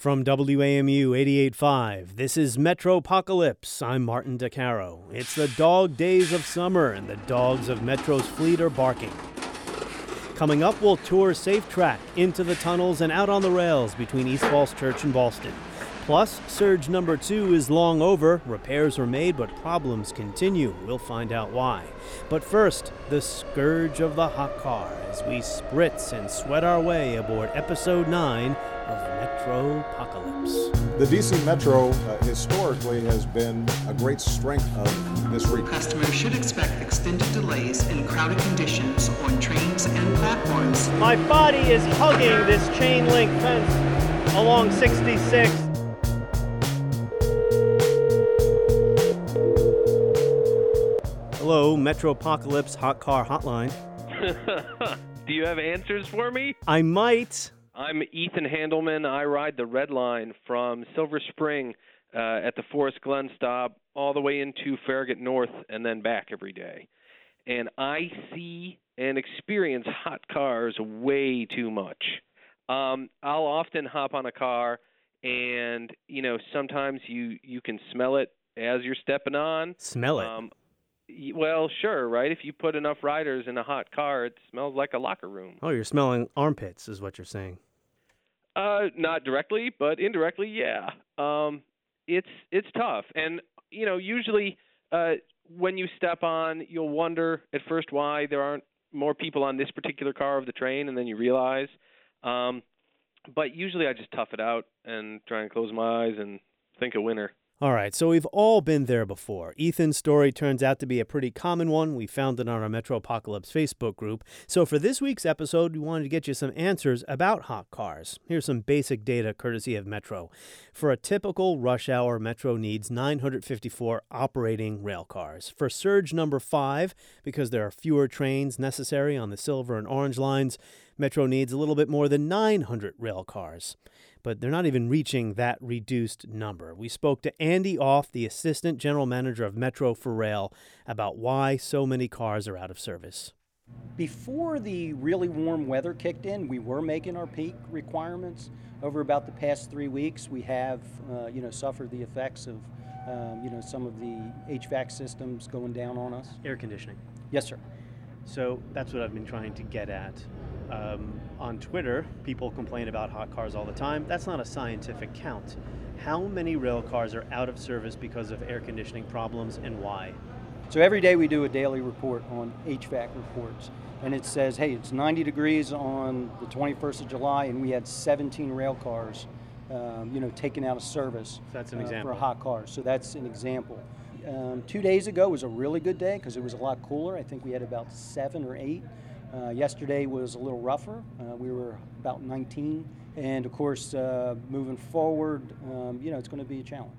From 0.00 0.24
WAMU 0.24 1.10
88.5, 1.10 2.16
this 2.16 2.38
is 2.38 2.56
Metropocalypse. 2.56 3.82
I'm 3.86 4.02
Martin 4.02 4.38
Di 4.38 4.48
Caro. 4.48 5.04
It's 5.12 5.34
the 5.34 5.48
dog 5.48 5.98
days 5.98 6.32
of 6.32 6.46
summer, 6.46 6.92
and 6.92 7.06
the 7.06 7.16
dogs 7.16 7.68
of 7.68 7.82
Metro's 7.82 8.26
fleet 8.26 8.62
are 8.62 8.70
barking. 8.70 9.12
Coming 10.36 10.62
up, 10.62 10.80
we'll 10.80 10.96
tour 10.96 11.34
Safe 11.34 11.68
Track 11.68 12.00
into 12.16 12.42
the 12.42 12.54
tunnels 12.54 13.02
and 13.02 13.12
out 13.12 13.28
on 13.28 13.42
the 13.42 13.50
rails 13.50 13.94
between 13.94 14.26
East 14.26 14.44
Falls 14.44 14.72
Church 14.72 15.04
and 15.04 15.12
Ballston. 15.12 15.52
Plus, 16.06 16.40
surge 16.48 16.88
number 16.88 17.18
two 17.18 17.52
is 17.52 17.68
long 17.68 18.00
over. 18.00 18.40
Repairs 18.46 18.96
were 18.96 19.06
made, 19.06 19.36
but 19.36 19.54
problems 19.56 20.12
continue. 20.12 20.74
We'll 20.86 20.96
find 20.96 21.30
out 21.30 21.50
why. 21.52 21.84
But 22.30 22.42
first, 22.42 22.90
the 23.10 23.20
scourge 23.20 24.00
of 24.00 24.16
the 24.16 24.28
hot 24.28 24.56
car 24.56 24.90
as 25.10 25.22
we 25.24 25.40
spritz 25.40 26.14
and 26.14 26.30
sweat 26.30 26.64
our 26.64 26.80
way 26.80 27.16
aboard 27.16 27.50
episode 27.52 28.08
9 28.08 28.56
of 28.90 28.98
Metropocalypse. 29.20 30.98
The 30.98 31.06
DC 31.06 31.44
Metro 31.44 31.90
uh, 31.90 32.24
historically 32.24 33.00
has 33.06 33.24
been 33.24 33.66
a 33.88 33.94
great 33.94 34.20
strength 34.20 34.68
of 34.76 35.30
this 35.30 35.46
region. 35.46 35.68
Customers 35.68 36.12
should 36.12 36.34
expect 36.34 36.82
extended 36.82 37.32
delays 37.32 37.86
and 37.88 38.06
crowded 38.08 38.38
conditions 38.38 39.08
on 39.22 39.38
trains 39.38 39.86
and 39.86 40.16
platforms. 40.16 40.88
My 40.98 41.16
body 41.28 41.58
is 41.58 41.84
hugging 41.96 42.46
this 42.46 42.66
chain 42.76 43.06
link 43.06 43.30
fence 43.40 44.34
along 44.34 44.72
66. 44.72 45.50
Hello, 51.38 51.76
Metropocalypse 51.76 52.76
Hot 52.76 53.00
Car 53.00 53.24
Hotline. 53.24 53.72
Do 55.26 55.32
you 55.32 55.46
have 55.46 55.58
answers 55.58 56.06
for 56.06 56.30
me? 56.30 56.56
I 56.66 56.82
might. 56.82 57.50
I'm 57.80 58.02
Ethan 58.12 58.44
Handelman. 58.44 59.06
I 59.08 59.24
ride 59.24 59.56
the 59.56 59.64
Red 59.64 59.90
Line 59.90 60.34
from 60.46 60.84
Silver 60.94 61.18
Spring 61.30 61.72
uh, 62.14 62.40
at 62.44 62.54
the 62.54 62.62
Forest 62.70 63.00
Glen 63.00 63.30
stop 63.36 63.80
all 63.94 64.12
the 64.12 64.20
way 64.20 64.40
into 64.40 64.76
Farragut 64.84 65.18
North 65.18 65.48
and 65.70 65.84
then 65.84 66.02
back 66.02 66.28
every 66.30 66.52
day. 66.52 66.88
And 67.46 67.70
I 67.78 68.10
see 68.34 68.78
and 68.98 69.16
experience 69.16 69.86
hot 70.04 70.20
cars 70.30 70.76
way 70.78 71.46
too 71.46 71.70
much. 71.70 72.04
Um, 72.68 73.08
I'll 73.22 73.46
often 73.46 73.86
hop 73.86 74.12
on 74.12 74.26
a 74.26 74.32
car, 74.32 74.78
and 75.24 75.90
you 76.06 76.20
know 76.20 76.36
sometimes 76.52 77.00
you 77.06 77.38
you 77.42 77.62
can 77.62 77.80
smell 77.92 78.16
it 78.16 78.30
as 78.58 78.82
you're 78.82 78.94
stepping 79.00 79.34
on. 79.34 79.74
Smell 79.78 80.20
it. 80.20 80.26
Um, 80.26 80.50
well, 81.34 81.70
sure, 81.80 82.10
right? 82.10 82.30
If 82.30 82.40
you 82.42 82.52
put 82.52 82.76
enough 82.76 82.98
riders 83.02 83.46
in 83.48 83.56
a 83.56 83.62
hot 83.62 83.90
car, 83.90 84.26
it 84.26 84.34
smells 84.50 84.76
like 84.76 84.92
a 84.92 84.98
locker 84.98 85.30
room. 85.30 85.56
oh, 85.62 85.70
you're 85.70 85.82
smelling 85.82 86.28
armpits, 86.36 86.90
is 86.90 87.00
what 87.00 87.16
you're 87.16 87.24
saying. 87.24 87.56
Uh, 88.56 88.86
not 88.96 89.24
directly, 89.24 89.70
but 89.78 90.00
indirectly, 90.00 90.48
yeah. 90.48 90.90
Um, 91.18 91.62
it's 92.06 92.28
it's 92.50 92.66
tough, 92.76 93.04
and 93.14 93.40
you 93.70 93.86
know, 93.86 93.96
usually 93.96 94.58
uh, 94.90 95.12
when 95.56 95.78
you 95.78 95.86
step 95.96 96.22
on, 96.22 96.66
you'll 96.68 96.88
wonder 96.88 97.42
at 97.52 97.60
first 97.68 97.92
why 97.92 98.26
there 98.26 98.42
aren't 98.42 98.64
more 98.92 99.14
people 99.14 99.44
on 99.44 99.56
this 99.56 99.70
particular 99.70 100.12
car 100.12 100.38
of 100.38 100.46
the 100.46 100.52
train, 100.52 100.88
and 100.88 100.98
then 100.98 101.06
you 101.06 101.16
realize. 101.16 101.68
Um, 102.24 102.62
but 103.34 103.54
usually, 103.54 103.86
I 103.86 103.92
just 103.92 104.10
tough 104.12 104.28
it 104.32 104.40
out 104.40 104.64
and 104.84 105.20
try 105.28 105.42
and 105.42 105.50
close 105.50 105.72
my 105.72 106.06
eyes 106.06 106.14
and 106.18 106.40
think 106.80 106.94
a 106.94 107.00
winner. 107.00 107.32
All 107.62 107.74
right, 107.74 107.94
so 107.94 108.08
we've 108.08 108.24
all 108.32 108.62
been 108.62 108.86
there 108.86 109.04
before. 109.04 109.54
Ethan's 109.60 109.98
story 109.98 110.32
turns 110.32 110.62
out 110.62 110.78
to 110.78 110.86
be 110.86 110.98
a 110.98 111.04
pretty 111.04 111.30
common 111.30 111.68
one. 111.68 111.94
We 111.94 112.06
found 112.06 112.40
it 112.40 112.48
on 112.48 112.62
our 112.62 112.70
Metro 112.70 112.96
Apocalypse 112.96 113.52
Facebook 113.52 113.96
group. 113.96 114.24
So 114.46 114.64
for 114.64 114.78
this 114.78 115.02
week's 115.02 115.26
episode, 115.26 115.74
we 115.74 115.78
wanted 115.78 116.04
to 116.04 116.08
get 116.08 116.26
you 116.26 116.32
some 116.32 116.54
answers 116.56 117.04
about 117.06 117.42
hot 117.42 117.70
cars. 117.70 118.18
Here's 118.24 118.46
some 118.46 118.60
basic 118.60 119.04
data 119.04 119.34
courtesy 119.34 119.76
of 119.76 119.86
Metro. 119.86 120.30
For 120.72 120.90
a 120.90 120.96
typical 120.96 121.58
rush 121.58 121.90
hour, 121.90 122.18
Metro 122.18 122.56
needs 122.56 122.90
954 122.90 124.04
operating 124.10 124.82
rail 124.82 125.04
cars. 125.04 125.52
For 125.54 125.68
surge 125.68 126.14
number 126.14 126.40
5, 126.40 126.94
because 127.24 127.50
there 127.50 127.66
are 127.66 127.70
fewer 127.70 128.08
trains 128.08 128.58
necessary 128.58 129.18
on 129.18 129.28
the 129.28 129.36
silver 129.36 129.76
and 129.76 129.86
orange 129.86 130.16
lines, 130.16 130.56
Metro 130.96 131.26
needs 131.26 131.52
a 131.52 131.58
little 131.58 131.74
bit 131.74 131.90
more 131.90 132.08
than 132.08 132.26
900 132.26 132.94
rail 132.98 133.22
cars 133.22 133.76
but 134.22 134.40
they're 134.40 134.50
not 134.50 134.66
even 134.66 134.88
reaching 134.88 135.34
that 135.34 135.58
reduced 135.60 136.28
number. 136.28 136.74
We 136.74 136.88
spoke 136.88 137.22
to 137.22 137.42
Andy 137.42 137.78
Off, 137.78 138.10
the 138.10 138.26
assistant 138.26 138.78
general 138.78 139.06
manager 139.06 139.44
of 139.44 139.56
Metro 139.56 139.94
for 139.94 140.14
Rail, 140.14 140.52
about 140.86 141.16
why 141.16 141.56
so 141.56 141.86
many 141.86 142.08
cars 142.08 142.48
are 142.48 142.56
out 142.56 142.70
of 142.70 142.78
service. 142.78 143.32
Before 143.96 144.58
the 144.58 144.92
really 144.94 145.28
warm 145.28 145.66
weather 145.66 145.94
kicked 145.94 146.26
in, 146.26 146.48
we 146.48 146.58
were 146.58 146.82
making 146.82 147.16
our 147.16 147.26
peak 147.26 147.54
requirements. 147.70 148.50
Over 148.82 149.00
about 149.00 149.26
the 149.26 149.32
past 149.32 149.70
three 149.70 149.88
weeks, 149.88 150.28
we 150.28 150.40
have, 150.42 150.80
uh, 151.12 151.26
you 151.26 151.42
know, 151.42 151.50
suffered 151.50 151.90
the 151.90 152.00
effects 152.00 152.46
of, 152.46 152.56
um, 153.06 153.42
you 153.44 153.50
know, 153.50 153.60
some 153.60 153.86
of 153.86 154.00
the 154.00 154.32
HVAC 154.48 154.90
systems 154.90 155.46
going 155.46 155.72
down 155.72 155.98
on 155.98 156.14
us. 156.14 156.28
Air 156.44 156.56
conditioning. 156.56 156.96
Yes, 157.30 157.46
sir. 157.46 157.58
So 158.24 158.62
that's 158.72 158.92
what 158.92 159.02
I've 159.02 159.14
been 159.14 159.26
trying 159.26 159.54
to 159.54 159.62
get 159.62 159.90
at. 159.90 160.14
Um, 160.70 161.20
on 161.38 161.58
Twitter, 161.58 162.04
people 162.22 162.50
complain 162.50 162.88
about 162.88 163.10
hot 163.10 163.34
cars 163.34 163.54
all 163.54 163.64
the 163.64 163.72
time. 163.72 164.04
That's 164.06 164.26
not 164.26 164.40
a 164.40 164.44
scientific 164.44 165.12
count. 165.14 165.56
How 165.98 166.22
many 166.22 166.56
rail 166.56 166.82
cars 166.82 167.14
are 167.14 167.26
out 167.32 167.48
of 167.48 167.58
service 167.58 167.96
because 167.96 168.30
of 168.30 168.42
air 168.42 168.60
conditioning 168.60 169.04
problems 169.04 169.58
and 169.62 169.80
why? 169.80 170.12
So 170.68 170.80
every 170.80 171.00
day 171.00 171.16
we 171.16 171.26
do 171.26 171.44
a 171.44 171.48
daily 171.48 171.80
report 171.80 172.22
on 172.30 172.52
HVAC 172.66 173.08
reports, 173.16 173.70
and 174.02 174.14
it 174.14 174.24
says, 174.24 174.56
hey, 174.56 174.72
it's 174.72 174.92
90 174.92 175.24
degrees 175.24 175.72
on 175.72 176.30
the 176.40 176.46
21st 176.46 177.00
of 177.00 177.08
July, 177.08 177.46
and 177.46 177.60
we 177.60 177.70
had 177.70 177.88
17 177.88 178.52
rail 178.52 178.76
cars, 178.76 179.26
um, 179.70 180.10
you 180.14 180.20
know, 180.20 180.30
taken 180.30 180.64
out 180.64 180.76
of 180.76 180.82
service. 180.82 181.34
So 181.34 181.40
that's 181.52 181.72
an 181.72 181.80
uh, 181.80 181.82
example. 181.82 182.12
for 182.12 182.16
a 182.16 182.20
hot 182.20 182.38
car. 182.38 182.66
So 182.66 182.82
that's 182.82 183.16
an 183.16 183.26
example. 183.26 183.82
Um, 184.28 184.62
two 184.66 184.80
days 184.80 185.06
ago 185.06 185.28
was 185.28 185.42
a 185.42 185.48
really 185.48 185.80
good 185.80 185.98
day 185.98 186.18
because 186.18 186.36
it 186.36 186.42
was 186.42 186.52
a 186.52 186.58
lot 186.58 186.80
cooler. 186.82 187.16
I 187.16 187.22
think 187.22 187.44
we 187.44 187.50
had 187.50 187.62
about 187.62 187.92
seven 187.92 188.44
or 188.44 188.54
eight. 188.54 188.84
Uh, 189.32 189.50
yesterday 189.50 190.06
was 190.06 190.34
a 190.34 190.38
little 190.38 190.60
rougher. 190.60 191.02
Uh, 191.20 191.36
we 191.36 191.52
were 191.52 191.76
about 192.00 192.22
19, 192.22 192.88
and 193.16 193.46
of 193.46 193.52
course, 193.52 193.94
uh, 193.94 194.34
moving 194.48 194.76
forward, 194.76 195.42
um, 195.64 196.00
you 196.02 196.10
know, 196.10 196.18
it's 196.18 196.28
going 196.28 196.42
to 196.42 196.48
be 196.48 196.60
a 196.60 196.64
challenge. 196.64 196.96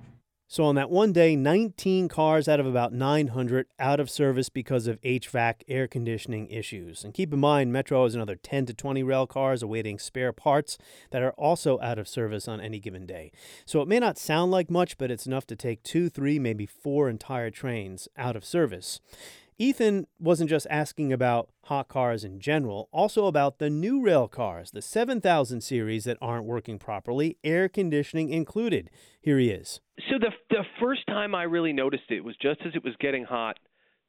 So 0.52 0.66
on 0.66 0.76
that 0.76 0.90
one 0.90 1.14
day, 1.14 1.38
19 1.38 2.10
cars 2.10 2.50
out 2.50 2.60
of 2.60 2.66
about 2.66 2.92
900 2.92 3.68
out 3.80 4.02
of 4.02 4.10
service 4.10 4.50
because 4.50 4.86
of 4.86 5.00
HVAC 5.00 5.62
air 5.70 5.88
conditioning 5.88 6.50
issues. 6.50 7.06
And 7.06 7.14
keep 7.14 7.32
in 7.32 7.40
mind, 7.40 7.72
Metro 7.72 8.04
has 8.04 8.16
another 8.16 8.36
10 8.36 8.66
to 8.66 8.74
20 8.74 9.02
rail 9.02 9.26
cars 9.26 9.64
awaiting 9.64 9.98
spare 9.98 10.34
parts 10.34 10.78
that 11.12 11.24
are 11.24 11.32
also 11.38 11.80
out 11.80 11.98
of 11.98 12.06
service 12.06 12.50
on 12.50 12.60
any 12.60 12.80
given 12.80 13.06
day. 13.06 13.32
So 13.66 13.82
it 13.82 13.88
may 13.88 14.00
not 14.00 14.18
sound 14.18 14.52
like 14.52 14.70
much, 14.70 14.98
but 14.98 15.10
it's 15.10 15.26
enough 15.26 15.48
to 15.48 15.56
take 15.56 15.84
two, 15.84 16.10
three, 16.10 16.38
maybe 16.38 16.66
four 16.66 17.08
entire 17.08 17.50
trains 17.50 18.10
out 18.18 18.36
of 18.36 18.44
service. 18.44 19.00
Ethan 19.62 20.08
wasn't 20.18 20.50
just 20.50 20.66
asking 20.72 21.14
about 21.14 21.52
hot 21.66 21.88
cars 21.88 22.24
in 22.24 22.40
general, 22.40 22.90
also 22.92 23.28
about 23.28 23.60
the 23.60 23.70
new 23.70 24.02
rail 24.02 24.28
cars, 24.28 24.72
the 24.72 24.82
7000 24.82 25.62
series 25.62 26.06
that 26.06 26.18
aren't 26.20 26.46
working 26.46 26.80
properly, 26.80 27.38
air 27.44 27.70
conditioning 27.70 28.30
included. 28.30 28.90
Here 29.22 29.38
he 29.38 29.52
is. 29.52 29.80
So 30.10 30.18
the 30.18 30.32
the 30.50 30.64
first 30.82 31.06
time 31.06 31.36
I 31.36 31.44
really 31.44 31.74
noticed 31.74 32.06
it 32.10 32.24
was 32.24 32.36
just 32.42 32.60
as 32.66 32.74
it 32.74 32.84
was 32.84 32.96
getting 33.00 33.24
hot 33.24 33.60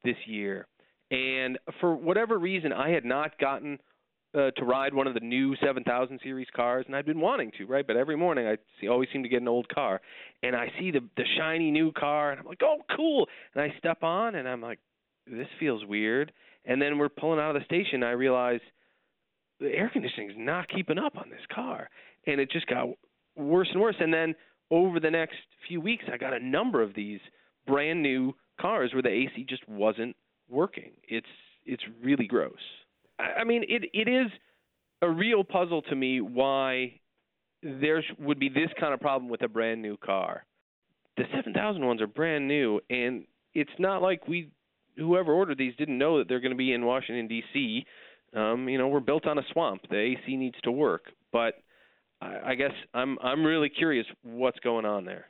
this 0.05 0.17
year, 0.27 0.69
and 1.11 1.59
for 1.81 1.95
whatever 1.95 2.39
reason, 2.39 2.73
I 2.73 2.89
had 2.89 3.05
not 3.05 3.39
gotten 3.39 3.79
uh, 4.35 4.53
to 4.57 4.65
ride 4.65 4.95
one 4.95 5.07
of 5.07 5.13
the 5.13 5.21
new 5.21 5.55
7000 5.57 6.19
series 6.23 6.49
cars, 6.57 6.87
and 6.87 6.97
I'd 6.97 7.05
been 7.05 7.21
wanting 7.21 7.53
to, 7.59 7.67
right? 7.67 7.87
But 7.87 7.99
every 7.99 8.17
morning 8.17 8.47
I 8.47 8.57
see, 8.81 8.89
always 8.89 9.11
seem 9.13 9.23
to 9.23 9.29
get 9.29 9.43
an 9.43 9.49
old 9.49 9.69
car, 9.69 10.01
and 10.43 10.57
I 10.57 10.69
see 10.81 10.91
the 10.93 11.01
the 11.19 11.25
shiny 11.37 11.71
new 11.71 11.93
car, 11.93 12.31
and 12.31 12.41
I'm 12.41 12.47
like, 12.47 12.63
oh, 12.63 12.79
cool! 12.97 13.29
And 13.55 13.63
I 13.63 13.77
step 13.77 14.03
on, 14.03 14.35
and 14.35 14.49
I'm 14.49 14.63
like, 14.63 14.79
this 15.27 15.49
feels 15.59 15.85
weird. 15.85 16.33
And 16.65 16.81
then 16.81 16.99
we're 16.99 17.09
pulling 17.09 17.41
out 17.41 17.57
of 17.57 17.61
the 17.61 17.65
station, 17.65 18.03
I 18.03 18.13
realize 18.13 18.61
the 19.61 19.69
air 19.69 19.91
conditioning 19.93 20.31
is 20.31 20.37
not 20.39 20.69
keeping 20.69 20.99
up 20.99 21.17
on 21.17 21.31
this 21.31 21.41
car, 21.53 21.89
and 22.27 22.41
it 22.41 22.51
just 22.51 22.67
got 22.67 22.89
worse 23.37 23.69
and 23.73 23.81
worse. 23.81 23.97
And 24.01 24.13
then 24.13 24.35
over 24.71 25.01
the 25.01 25.11
next 25.11 25.37
few 25.69 25.81
weeks, 25.81 26.05
I 26.13 26.17
got 26.17 26.33
a 26.33 26.45
number 26.45 26.83
of 26.83 26.95
these 26.95 27.21
brand 27.67 28.03
new 28.03 28.35
cars 28.61 28.93
where 28.93 29.03
the 29.03 29.09
AC 29.09 29.47
just 29.49 29.69
wasn't 29.69 30.17
working. 30.49 30.93
It's 31.09 31.27
it's 31.65 31.83
really 32.03 32.27
gross. 32.27 32.55
I, 33.19 33.41
I 33.41 33.45
mean, 33.45 33.65
it 33.69 33.85
it 33.93 34.09
is 34.09 34.31
a 35.01 35.09
real 35.09 35.45
puzzle 35.45 35.83
to 35.83 35.97
me 35.97 36.21
why 36.21 37.01
there 37.63 38.03
would 38.19 38.39
be 38.39 38.49
this 38.49 38.71
kind 38.79 38.93
of 38.93 39.01
problem 39.01 39.31
with 39.31 39.43
a 39.43 39.49
brand 39.49 39.83
new 39.83 39.97
car. 39.97 40.45
The 41.17 41.25
7000 41.35 41.85
ones 41.85 42.01
are 42.01 42.07
brand 42.07 42.49
new, 42.49 42.81
and 42.91 43.25
it's 43.55 43.71
not 43.79 44.03
like 44.03 44.27
we 44.27 44.51
whoever 44.97 45.33
ordered 45.33 45.59
these 45.59 45.75
didn't 45.77 45.99
know 45.99 46.19
that 46.19 46.29
they're 46.29 46.41
going 46.41 46.53
to 46.53 46.57
be 46.57 46.73
in 46.73 46.85
Washington 46.85 47.29
D.C. 47.29 47.85
Um, 48.35 48.69
you 48.69 48.79
know, 48.79 48.89
we're 48.89 49.01
built 49.01 49.27
on 49.27 49.39
a 49.39 49.43
swamp. 49.53 49.83
The 49.91 49.97
AC 49.99 50.37
needs 50.37 50.57
to 50.65 50.73
work, 50.73 51.05
but 51.33 51.55
I, 52.21 52.51
I 52.51 52.55
guess 52.55 52.73
I'm 52.95 53.19
I'm 53.23 53.45
really 53.45 53.69
curious 53.69 54.07
what's 54.23 54.59
going 54.61 54.87
on 54.87 55.05
there. 55.05 55.27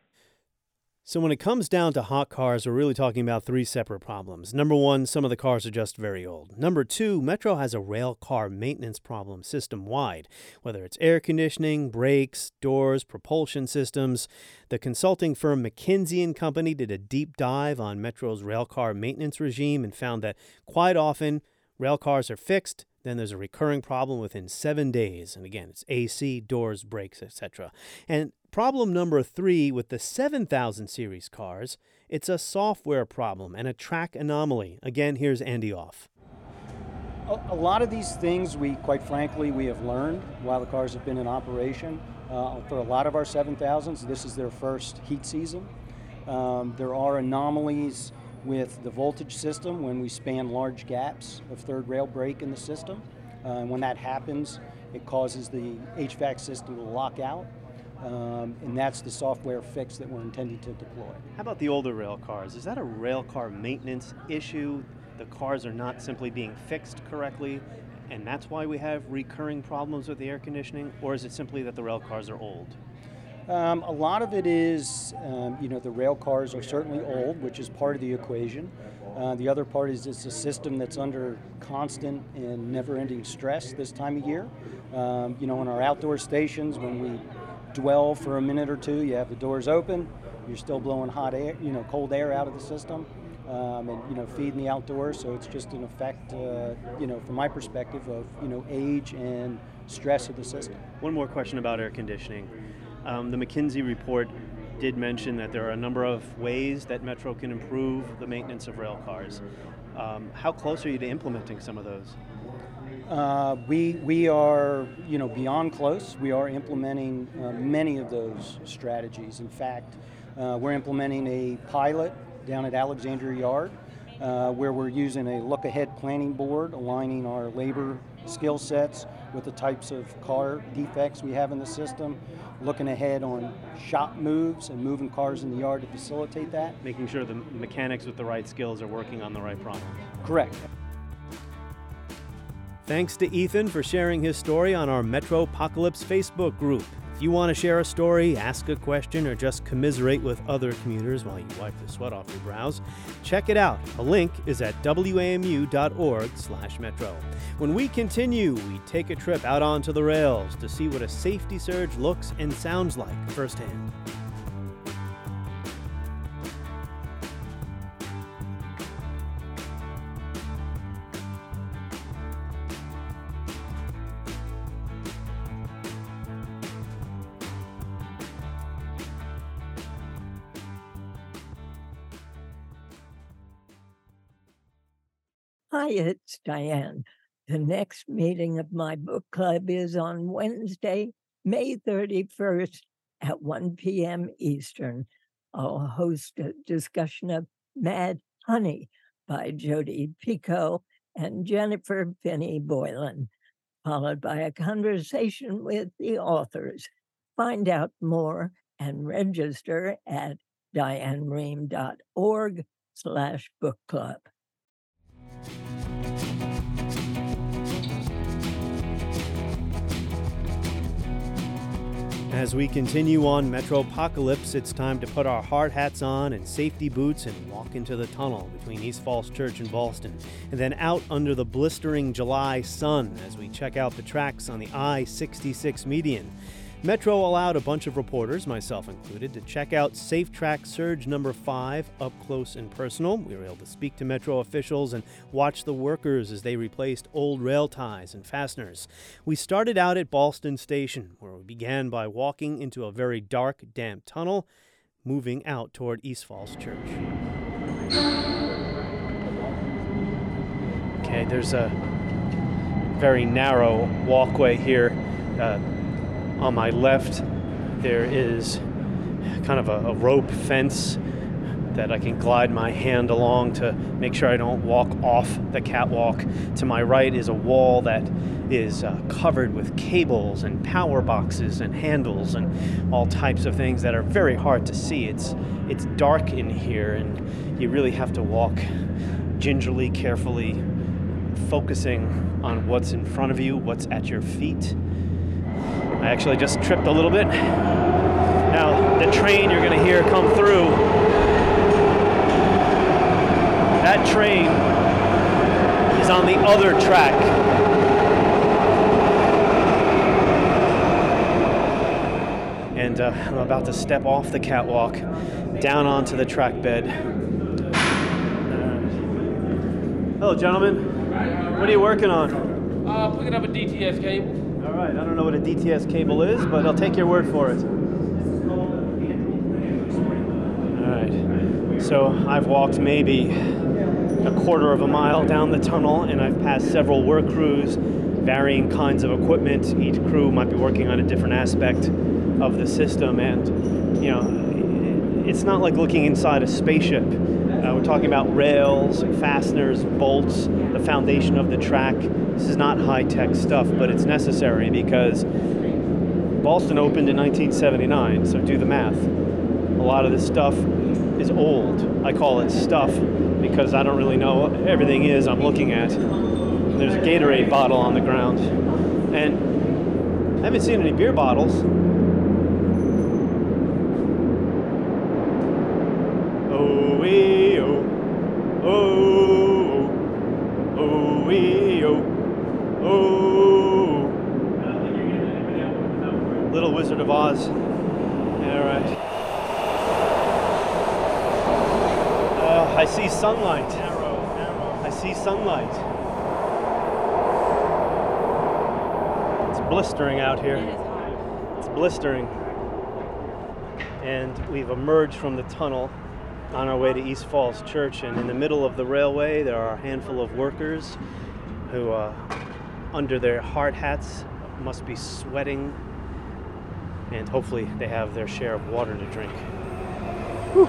So, 1.04 1.18
when 1.18 1.32
it 1.32 1.40
comes 1.40 1.68
down 1.68 1.94
to 1.94 2.02
hot 2.02 2.28
cars, 2.28 2.64
we're 2.64 2.74
really 2.74 2.94
talking 2.94 3.22
about 3.22 3.42
three 3.42 3.64
separate 3.64 3.98
problems. 3.98 4.54
Number 4.54 4.76
one, 4.76 5.04
some 5.04 5.24
of 5.24 5.30
the 5.30 5.36
cars 5.36 5.66
are 5.66 5.70
just 5.72 5.96
very 5.96 6.24
old. 6.24 6.56
Number 6.56 6.84
two, 6.84 7.20
Metro 7.20 7.56
has 7.56 7.74
a 7.74 7.80
rail 7.80 8.14
car 8.14 8.48
maintenance 8.48 9.00
problem 9.00 9.42
system 9.42 9.84
wide, 9.84 10.28
whether 10.62 10.84
it's 10.84 10.96
air 11.00 11.18
conditioning, 11.18 11.90
brakes, 11.90 12.52
doors, 12.60 13.02
propulsion 13.02 13.66
systems. 13.66 14.28
The 14.68 14.78
consulting 14.78 15.34
firm 15.34 15.64
McKinsey 15.64 16.22
and 16.22 16.36
Company 16.36 16.72
did 16.72 16.92
a 16.92 16.98
deep 16.98 17.36
dive 17.36 17.80
on 17.80 18.00
Metro's 18.00 18.44
rail 18.44 18.64
car 18.64 18.94
maintenance 18.94 19.40
regime 19.40 19.82
and 19.82 19.92
found 19.92 20.22
that 20.22 20.36
quite 20.66 20.96
often 20.96 21.42
rail 21.80 21.98
cars 21.98 22.30
are 22.30 22.36
fixed, 22.36 22.86
then 23.04 23.16
there's 23.16 23.32
a 23.32 23.36
recurring 23.36 23.82
problem 23.82 24.20
within 24.20 24.48
seven 24.48 24.90
days. 24.90 25.36
And 25.36 25.44
again, 25.44 25.68
it's 25.70 25.84
AC, 25.88 26.40
doors, 26.40 26.84
brakes, 26.84 27.22
etc. 27.22 27.72
And 28.08 28.32
problem 28.50 28.92
number 28.92 29.22
three 29.22 29.72
with 29.72 29.88
the 29.88 29.98
7000 29.98 30.88
series 30.88 31.28
cars, 31.28 31.78
it's 32.08 32.28
a 32.28 32.38
software 32.38 33.04
problem 33.04 33.54
and 33.54 33.66
a 33.66 33.72
track 33.72 34.14
anomaly. 34.14 34.78
Again, 34.82 35.16
here's 35.16 35.40
Andy 35.40 35.72
Off. 35.72 36.08
A, 37.48 37.54
lot 37.54 37.82
of 37.82 37.90
these 37.90 38.16
things, 38.16 38.56
we 38.56 38.74
quite 38.76 39.02
frankly, 39.02 39.50
we 39.52 39.64
have 39.66 39.82
learned 39.84 40.20
while 40.42 40.60
the 40.60 40.66
cars 40.66 40.92
have 40.92 41.04
been 41.04 41.18
in 41.18 41.26
operation. 41.26 42.00
Uh, 42.30 42.60
for 42.68 42.78
a 42.78 42.82
lot 42.82 43.06
of 43.06 43.14
our 43.14 43.24
7000s, 43.24 44.06
this 44.06 44.24
is 44.24 44.34
their 44.34 44.50
first 44.50 44.98
heat 45.04 45.24
season. 45.24 45.66
Um, 46.26 46.74
there 46.76 46.94
are 46.94 47.18
anomalies 47.18 48.12
with 48.44 48.82
the 48.82 48.90
voltage 48.90 49.36
system 49.36 49.82
when 49.82 50.00
we 50.00 50.08
span 50.08 50.50
large 50.50 50.86
gaps 50.86 51.42
of 51.50 51.60
third 51.60 51.88
rail 51.88 52.06
break 52.06 52.42
in 52.42 52.50
the 52.50 52.56
system. 52.56 53.02
Uh, 53.44 53.62
when 53.62 53.80
that 53.80 53.96
happens, 53.96 54.60
it 54.94 55.04
causes 55.06 55.48
the 55.48 55.76
HVAC 55.96 56.38
system 56.38 56.76
to 56.76 56.82
lock 56.82 57.18
out. 57.18 57.46
Um, 58.04 58.56
and 58.62 58.76
that's 58.76 59.00
the 59.00 59.10
software 59.10 59.62
fix 59.62 59.96
that 59.98 60.08
we're 60.08 60.22
intending 60.22 60.58
to 60.60 60.72
deploy. 60.72 61.14
How 61.36 61.42
about 61.42 61.58
the 61.60 61.68
older 61.68 61.94
rail 61.94 62.18
cars? 62.18 62.56
Is 62.56 62.64
that 62.64 62.76
a 62.76 62.82
rail 62.82 63.22
car 63.22 63.48
maintenance 63.48 64.14
issue? 64.28 64.82
The 65.18 65.24
cars 65.26 65.64
are 65.64 65.72
not 65.72 66.02
simply 66.02 66.30
being 66.30 66.56
fixed 66.68 67.04
correctly, 67.08 67.60
and 68.10 68.26
that's 68.26 68.50
why 68.50 68.66
we 68.66 68.78
have 68.78 69.04
recurring 69.08 69.62
problems 69.62 70.08
with 70.08 70.18
the 70.18 70.28
air 70.28 70.40
conditioning? 70.40 70.92
Or 71.00 71.14
is 71.14 71.24
it 71.24 71.32
simply 71.32 71.62
that 71.62 71.76
the 71.76 71.82
rail 71.82 72.00
cars 72.00 72.28
are 72.28 72.38
old? 72.38 72.76
Um, 73.48 73.82
a 73.82 73.90
lot 73.90 74.22
of 74.22 74.34
it 74.34 74.46
is, 74.46 75.14
um, 75.24 75.58
you 75.60 75.68
know, 75.68 75.80
the 75.80 75.90
rail 75.90 76.14
cars 76.14 76.54
are 76.54 76.62
certainly 76.62 77.04
old, 77.04 77.42
which 77.42 77.58
is 77.58 77.68
part 77.68 77.96
of 77.96 78.00
the 78.00 78.12
equation. 78.12 78.70
Uh, 79.16 79.34
the 79.34 79.48
other 79.48 79.64
part 79.64 79.90
is 79.90 80.06
it's 80.06 80.24
a 80.26 80.30
system 80.30 80.78
that's 80.78 80.96
under 80.96 81.36
constant 81.58 82.22
and 82.36 82.70
never-ending 82.70 83.24
stress 83.24 83.72
this 83.72 83.90
time 83.90 84.16
of 84.16 84.26
year. 84.26 84.48
Um, 84.94 85.36
you 85.40 85.46
know, 85.46 85.60
in 85.60 85.68
our 85.68 85.82
outdoor 85.82 86.18
stations, 86.18 86.78
when 86.78 87.00
we 87.00 87.20
dwell 87.74 88.14
for 88.14 88.38
a 88.38 88.42
minute 88.42 88.70
or 88.70 88.76
two, 88.76 89.02
you 89.02 89.14
have 89.14 89.28
the 89.28 89.34
doors 89.34 89.66
open, 89.66 90.08
you're 90.46 90.56
still 90.56 90.78
blowing 90.78 91.10
hot 91.10 91.34
air, 91.34 91.56
you 91.60 91.72
know, 91.72 91.84
cold 91.90 92.12
air 92.12 92.32
out 92.32 92.46
of 92.46 92.54
the 92.54 92.60
system. 92.60 93.06
Um, 93.48 93.88
and 93.88 94.00
you 94.08 94.14
know 94.14 94.24
feeding 94.24 94.56
the 94.56 94.68
outdoors. 94.68 95.18
So 95.18 95.34
it's 95.34 95.48
just 95.48 95.72
an 95.72 95.82
effect, 95.82 96.32
uh, 96.32 96.74
you 97.00 97.08
know, 97.08 97.20
from 97.26 97.34
my 97.34 97.48
perspective 97.48 98.06
of 98.08 98.24
you 98.40 98.48
know 98.48 98.64
age 98.70 99.14
and 99.14 99.58
stress 99.88 100.28
of 100.28 100.36
the 100.36 100.44
system. 100.44 100.76
One 101.00 101.12
more 101.12 101.26
question 101.26 101.58
about 101.58 101.80
air 101.80 101.90
conditioning. 101.90 102.48
Um, 103.04 103.30
the 103.30 103.36
McKinsey 103.36 103.86
report 103.86 104.28
did 104.80 104.96
mention 104.96 105.36
that 105.36 105.52
there 105.52 105.66
are 105.66 105.70
a 105.70 105.76
number 105.76 106.04
of 106.04 106.38
ways 106.38 106.84
that 106.86 107.02
Metro 107.02 107.34
can 107.34 107.50
improve 107.50 108.18
the 108.18 108.26
maintenance 108.26 108.68
of 108.68 108.78
rail 108.78 109.00
cars. 109.04 109.40
Um, 109.96 110.30
how 110.34 110.52
close 110.52 110.86
are 110.86 110.90
you 110.90 110.98
to 110.98 111.08
implementing 111.08 111.60
some 111.60 111.78
of 111.78 111.84
those? 111.84 112.14
Uh, 113.08 113.56
we, 113.66 113.92
we 114.02 114.28
are 114.28 114.86
you 115.08 115.18
know, 115.18 115.28
beyond 115.28 115.72
close. 115.72 116.16
We 116.20 116.32
are 116.32 116.48
implementing 116.48 117.28
uh, 117.40 117.52
many 117.52 117.98
of 117.98 118.10
those 118.10 118.58
strategies. 118.64 119.40
In 119.40 119.48
fact, 119.48 119.94
uh, 120.38 120.58
we're 120.60 120.72
implementing 120.72 121.26
a 121.26 121.56
pilot 121.70 122.12
down 122.46 122.64
at 122.64 122.74
Alexandria 122.74 123.38
Yard 123.38 123.70
uh, 124.20 124.52
where 124.52 124.72
we're 124.72 124.88
using 124.88 125.26
a 125.26 125.42
look 125.42 125.64
ahead 125.64 125.96
planning 125.98 126.32
board, 126.32 126.72
aligning 126.72 127.26
our 127.26 127.48
labor 127.50 127.98
skill 128.26 128.58
sets 128.58 129.06
with 129.34 129.44
the 129.44 129.52
types 129.52 129.90
of 129.90 130.20
car 130.20 130.62
defects 130.74 131.22
we 131.22 131.32
have 131.32 131.52
in 131.52 131.58
the 131.58 131.66
system, 131.66 132.18
looking 132.60 132.88
ahead 132.88 133.22
on 133.22 133.52
shop 133.88 134.16
moves 134.16 134.68
and 134.68 134.82
moving 134.82 135.08
cars 135.08 135.42
in 135.42 135.50
the 135.50 135.56
yard 135.56 135.80
to 135.82 135.88
facilitate 135.88 136.52
that. 136.52 136.74
Making 136.84 137.06
sure 137.06 137.24
the 137.24 137.34
mechanics 137.34 138.04
with 138.04 138.16
the 138.16 138.24
right 138.24 138.48
skills 138.48 138.82
are 138.82 138.86
working 138.86 139.22
on 139.22 139.32
the 139.32 139.40
right 139.40 139.60
problem. 139.62 139.84
Correct. 140.24 140.54
Thanks 142.86 143.16
to 143.18 143.34
Ethan 143.34 143.68
for 143.68 143.82
sharing 143.82 144.22
his 144.22 144.36
story 144.36 144.74
on 144.74 144.88
our 144.88 145.02
Metro 145.02 145.42
Apocalypse 145.42 146.02
Facebook 146.02 146.58
group. 146.58 146.84
You 147.22 147.30
want 147.30 147.50
to 147.50 147.54
share 147.54 147.78
a 147.78 147.84
story, 147.84 148.36
ask 148.36 148.68
a 148.68 148.74
question, 148.74 149.28
or 149.28 149.36
just 149.36 149.64
commiserate 149.64 150.22
with 150.22 150.42
other 150.48 150.72
commuters 150.82 151.24
while 151.24 151.38
you 151.38 151.46
wipe 151.60 151.78
the 151.78 151.86
sweat 151.86 152.12
off 152.12 152.28
your 152.30 152.40
brows, 152.40 152.82
check 153.22 153.48
it 153.48 153.56
out. 153.56 153.78
A 153.98 154.02
link 154.02 154.32
is 154.44 154.60
at 154.60 154.74
wamu.org/metro. 154.82 157.16
When 157.58 157.74
we 157.74 157.86
continue, 157.86 158.54
we 158.54 158.80
take 158.86 159.10
a 159.10 159.14
trip 159.14 159.44
out 159.44 159.62
onto 159.62 159.92
the 159.92 160.02
rails 160.02 160.56
to 160.56 160.68
see 160.68 160.88
what 160.88 161.00
a 161.00 161.08
safety 161.08 161.60
surge 161.60 161.96
looks 161.96 162.32
and 162.40 162.52
sounds 162.52 162.96
like 162.96 163.30
firsthand. 163.30 163.92
Diane. 186.44 187.04
The 187.48 187.58
next 187.58 188.08
meeting 188.08 188.58
of 188.58 188.72
my 188.72 188.96
book 188.96 189.24
club 189.32 189.68
is 189.68 189.96
on 189.96 190.30
Wednesday, 190.30 191.12
May 191.44 191.76
31st 191.76 192.80
at 193.20 193.42
1 193.42 193.76
p.m. 193.76 194.30
Eastern. 194.38 195.06
I'll 195.54 195.80
host 195.80 196.38
a 196.38 196.52
discussion 196.66 197.30
of 197.30 197.46
Mad 197.76 198.20
Honey 198.46 198.88
by 199.28 199.50
Jodi 199.50 200.10
Picoult 200.24 200.82
and 201.16 201.44
Jennifer 201.44 202.14
Finney 202.22 202.58
Boylan, 202.58 203.28
followed 203.84 204.20
by 204.20 204.40
a 204.40 204.52
conversation 204.52 205.62
with 205.64 205.88
the 205.98 206.18
authors. 206.18 206.88
Find 207.36 207.68
out 207.68 207.90
more 208.00 208.52
and 208.78 209.06
register 209.06 209.96
at 210.06 210.38
dianerehm.org 210.74 212.64
slash 212.94 213.50
book 213.60 213.78
club. 213.88 214.18
As 222.32 222.54
we 222.54 222.66
continue 222.66 223.26
on 223.26 223.50
Metro 223.50 223.80
Apocalypse, 223.80 224.54
it's 224.54 224.72
time 224.72 224.98
to 225.00 225.06
put 225.08 225.26
our 225.26 225.42
hard 225.42 225.70
hats 225.70 226.00
on 226.00 226.32
and 226.32 226.48
safety 226.48 226.88
boots 226.88 227.26
and 227.26 227.52
walk 227.52 227.74
into 227.74 227.94
the 227.94 228.06
tunnel 228.06 228.48
between 228.58 228.82
East 228.82 229.04
Falls 229.04 229.28
Church 229.28 229.60
and 229.60 229.68
Ballston, 229.68 230.14
and 230.50 230.58
then 230.58 230.72
out 230.78 231.02
under 231.10 231.34
the 231.34 231.44
blistering 231.44 232.14
July 232.14 232.62
sun 232.62 233.14
as 233.26 233.36
we 233.36 233.50
check 233.50 233.76
out 233.76 233.94
the 233.96 234.02
tracks 234.02 234.48
on 234.48 234.60
the 234.60 234.68
I 234.72 235.04
66 235.04 235.84
median. 235.84 236.30
Metro 236.84 237.24
allowed 237.24 237.54
a 237.54 237.60
bunch 237.60 237.86
of 237.86 237.96
reporters, 237.96 238.44
myself 238.44 238.88
included, 238.88 239.32
to 239.32 239.40
check 239.42 239.72
out 239.72 239.94
Safe 239.94 240.32
Track 240.32 240.66
Surge 240.66 241.06
number 241.06 241.32
5 241.32 241.88
up 242.00 242.12
close 242.26 242.56
and 242.56 242.68
personal. 242.72 243.18
We 243.18 243.36
were 243.36 243.44
able 243.44 243.54
to 243.56 243.66
speak 243.66 243.94
to 243.96 244.04
Metro 244.04 244.40
officials 244.40 244.92
and 244.92 245.04
watch 245.30 245.62
the 245.62 245.72
workers 245.72 246.32
as 246.32 246.42
they 246.42 246.56
replaced 246.56 247.06
old 247.14 247.40
rail 247.40 247.68
ties 247.68 248.14
and 248.14 248.26
fasteners. 248.26 248.88
We 249.24 249.36
started 249.36 249.78
out 249.78 249.96
at 249.96 250.10
Ballston 250.10 250.58
Station, 250.58 251.12
where 251.20 251.34
we 251.34 251.44
began 251.44 251.88
by 251.88 252.08
walking 252.08 252.58
into 252.58 252.84
a 252.84 252.90
very 252.90 253.20
dark, 253.20 253.62
damp 253.72 254.02
tunnel, 254.04 254.48
moving 255.04 255.46
out 255.46 255.72
toward 255.72 256.00
East 256.02 256.24
Falls 256.24 256.56
Church. 256.56 256.88
Okay, 261.04 261.26
there's 261.26 261.52
a 261.52 261.70
very 262.98 263.24
narrow 263.24 263.84
walkway 264.04 264.56
here. 264.56 264.90
Uh, 265.40 265.60
on 266.42 266.54
my 266.54 266.70
left, 266.70 267.22
there 267.82 268.04
is 268.04 268.58
kind 269.44 269.60
of 269.60 269.68
a, 269.68 269.88
a 269.88 269.94
rope 269.94 270.30
fence 270.30 270.98
that 271.74 271.90
I 271.90 271.98
can 271.98 272.18
glide 272.18 272.50
my 272.50 272.70
hand 272.70 273.10
along 273.10 273.54
to 273.54 273.72
make 273.72 274.14
sure 274.14 274.28
I 274.28 274.36
don't 274.36 274.64
walk 274.64 274.90
off 275.02 275.38
the 275.52 275.60
catwalk. 275.60 276.22
To 276.56 276.66
my 276.66 276.82
right 276.82 277.14
is 277.14 277.28
a 277.28 277.32
wall 277.32 277.80
that 277.82 278.02
is 278.50 278.84
uh, 278.84 279.00
covered 279.08 279.54
with 279.54 279.74
cables 279.78 280.42
and 280.42 280.62
power 280.62 281.00
boxes 281.00 281.60
and 281.60 281.74
handles 281.74 282.34
and 282.34 282.92
all 282.92 283.06
types 283.06 283.46
of 283.46 283.56
things 283.56 283.80
that 283.82 283.94
are 283.94 284.02
very 284.02 284.34
hard 284.34 284.66
to 284.66 284.74
see. 284.74 285.06
It's 285.06 285.34
it's 285.68 285.86
dark 285.96 286.32
in 286.32 286.50
here 286.50 286.94
and 286.94 287.60
you 287.60 287.70
really 287.70 287.92
have 287.92 288.12
to 288.14 288.22
walk 288.22 288.52
gingerly, 289.38 289.90
carefully, 289.90 290.62
focusing 291.48 292.40
on 292.42 292.66
what's 292.66 292.92
in 292.92 293.06
front 293.06 293.32
of 293.32 293.40
you, 293.40 293.56
what's 293.56 293.86
at 293.90 294.06
your 294.06 294.20
feet. 294.20 294.74
I 296.02 296.06
actually 296.06 296.36
just 296.36 296.60
tripped 296.60 296.88
a 296.88 296.90
little 296.90 297.12
bit. 297.12 297.28
Now, 297.28 298.98
the 298.98 299.08
train, 299.12 299.50
you're 299.50 299.64
going 299.64 299.78
to 299.78 299.84
hear 299.84 300.02
come 300.02 300.28
through, 300.34 300.68
that 303.84 304.04
train 304.12 304.46
is 306.00 306.10
on 306.10 306.26
the 306.26 306.34
other 306.40 306.72
track. 306.80 307.14
And 312.76 313.00
uh, 313.00 313.12
I'm 313.28 313.38
about 313.38 313.64
to 313.66 313.72
step 313.72 314.04
off 314.04 314.32
the 314.32 314.40
catwalk 314.40 314.94
down 315.60 315.86
onto 315.86 316.16
the 316.16 316.26
track 316.26 316.60
bed. 316.60 316.86
Hello, 320.18 320.34
gentlemen. 320.34 321.60
What 321.60 321.68
are 321.68 321.70
you 321.72 321.80
working 321.80 322.10
on? 322.10 322.88
Uh, 322.88 323.10
picking 323.10 323.34
up 323.34 323.44
a 323.44 323.46
DTS 323.46 324.00
cable. 324.00 324.41
Right, 324.82 324.96
I 324.96 325.04
don't 325.04 325.14
know 325.14 325.22
what 325.22 325.36
a 325.36 325.38
DTS 325.38 325.88
cable 325.88 326.22
is, 326.22 326.44
but 326.46 326.66
I'll 326.66 326.74
take 326.74 326.96
your 326.96 327.06
word 327.06 327.28
for 327.28 327.52
it. 327.52 327.62
All 330.82 330.90
right, 330.90 331.80
so 331.80 332.08
I've 332.26 332.48
walked 332.48 332.80
maybe 332.80 333.30
a 333.30 334.32
quarter 334.42 334.72
of 334.72 334.80
a 334.80 334.88
mile 334.88 335.24
down 335.24 335.52
the 335.52 335.60
tunnel 335.60 336.02
and 336.02 336.20
I've 336.20 336.36
passed 336.42 336.72
several 336.72 337.04
work 337.04 337.28
crews, 337.28 337.76
varying 337.76 338.68
kinds 338.68 339.04
of 339.04 339.12
equipment. 339.12 339.66
Each 339.80 340.02
crew 340.08 340.32
might 340.32 340.50
be 340.50 340.56
working 340.56 340.88
on 340.88 340.98
a 340.98 341.04
different 341.04 341.34
aspect 341.34 341.86
of 342.40 342.58
the 342.58 342.66
system, 342.66 343.20
and 343.20 344.02
you 344.02 344.10
know, 344.10 345.24
it's 345.24 345.44
not 345.44 345.60
like 345.60 345.74
looking 345.74 346.06
inside 346.06 346.42
a 346.42 346.48
spaceship. 346.48 347.04
Uh, 347.62 347.72
we're 347.74 347.84
talking 347.84 348.06
about 348.06 348.34
rails, 348.34 349.02
fasteners, 349.20 349.84
bolts, 349.84 350.46
the 350.46 350.82
foundation 350.84 351.38
of 351.38 351.48
the 351.48 351.56
track. 351.56 351.94
This 351.94 352.48
is 352.48 352.56
not 352.56 352.80
high 352.80 353.04
tech 353.04 353.36
stuff, 353.36 353.68
but 353.78 353.88
it's 353.88 354.04
necessary 354.04 354.68
because 354.68 355.24
Ballston 356.42 356.76
opened 356.76 357.08
in 357.08 357.16
1979, 357.16 358.26
so 358.26 358.40
do 358.40 358.58
the 358.58 358.66
math. 358.66 358.96
A 358.96 359.82
lot 359.82 360.04
of 360.04 360.10
this 360.10 360.26
stuff 360.26 360.54
is 361.20 361.30
old. 361.30 362.04
I 362.04 362.12
call 362.12 362.40
it 362.40 362.50
stuff 362.50 362.90
because 363.40 363.74
I 363.74 363.84
don't 363.84 363.96
really 363.96 364.16
know 364.16 364.48
what 364.48 364.54
everything 364.66 365.04
is 365.04 365.28
I'm 365.28 365.40
looking 365.40 365.72
at. 365.72 365.90
There's 365.90 366.94
a 366.94 367.00
Gatorade 367.00 367.48
bottle 367.48 367.76
on 367.76 367.94
the 367.94 368.00
ground. 368.00 368.40
And 369.14 370.40
I 370.40 370.46
haven't 370.46 370.62
seen 370.62 370.80
any 370.80 370.90
beer 370.90 371.12
bottles. 371.12 371.62
Oh, 376.50 376.98
wee, 377.00 377.51
oh, 378.62 379.88
oh, 380.76 380.78
oh, 380.78 381.24
wee, 381.24 381.84
oh, 381.84 382.02
oh. 382.82 384.08
Little 386.52 386.72
Wizard 386.74 387.00
of 387.00 387.10
Oz. 387.10 387.48
All 387.48 387.54
right. 387.54 388.98
Uh, 392.38 392.74
I 392.78 392.84
see 392.84 393.08
sunlight. 393.08 393.72
I 394.84 394.90
see 394.90 395.14
sunlight. 395.14 395.70
It's 399.50 399.60
blistering 399.68 400.20
out 400.20 400.42
here. 400.42 400.58
It's 401.58 401.68
blistering. 401.68 402.26
And 404.02 404.38
we've 404.50 404.70
emerged 404.70 405.14
from 405.14 405.36
the 405.36 405.42
tunnel 405.44 405.90
on 406.54 406.68
our 406.68 406.76
way 406.76 406.92
to 406.92 407.00
East 407.00 407.26
Falls 407.26 407.62
Church. 407.62 408.02
And 408.02 408.18
in 408.18 408.26
the 408.26 408.34
middle 408.34 408.64
of 408.64 408.76
the 408.76 408.84
railway, 408.84 409.42
there 409.42 409.56
are 409.56 409.74
a 409.74 409.76
handful 409.78 410.20
of 410.20 410.36
workers 410.36 410.98
who, 411.70 411.90
uh, 411.90 412.12
under 412.92 413.18
their 413.18 413.40
hard 413.40 413.74
hats, 413.74 414.24
must 414.62 414.84
be 414.84 414.94
sweating. 414.94 415.74
And 417.10 417.28
hopefully, 417.28 417.68
they 417.78 417.88
have 417.88 418.14
their 418.14 418.28
share 418.28 418.54
of 418.54 418.68
water 418.68 418.94
to 418.94 419.04
drink. 419.06 419.32
Whew. 420.52 420.68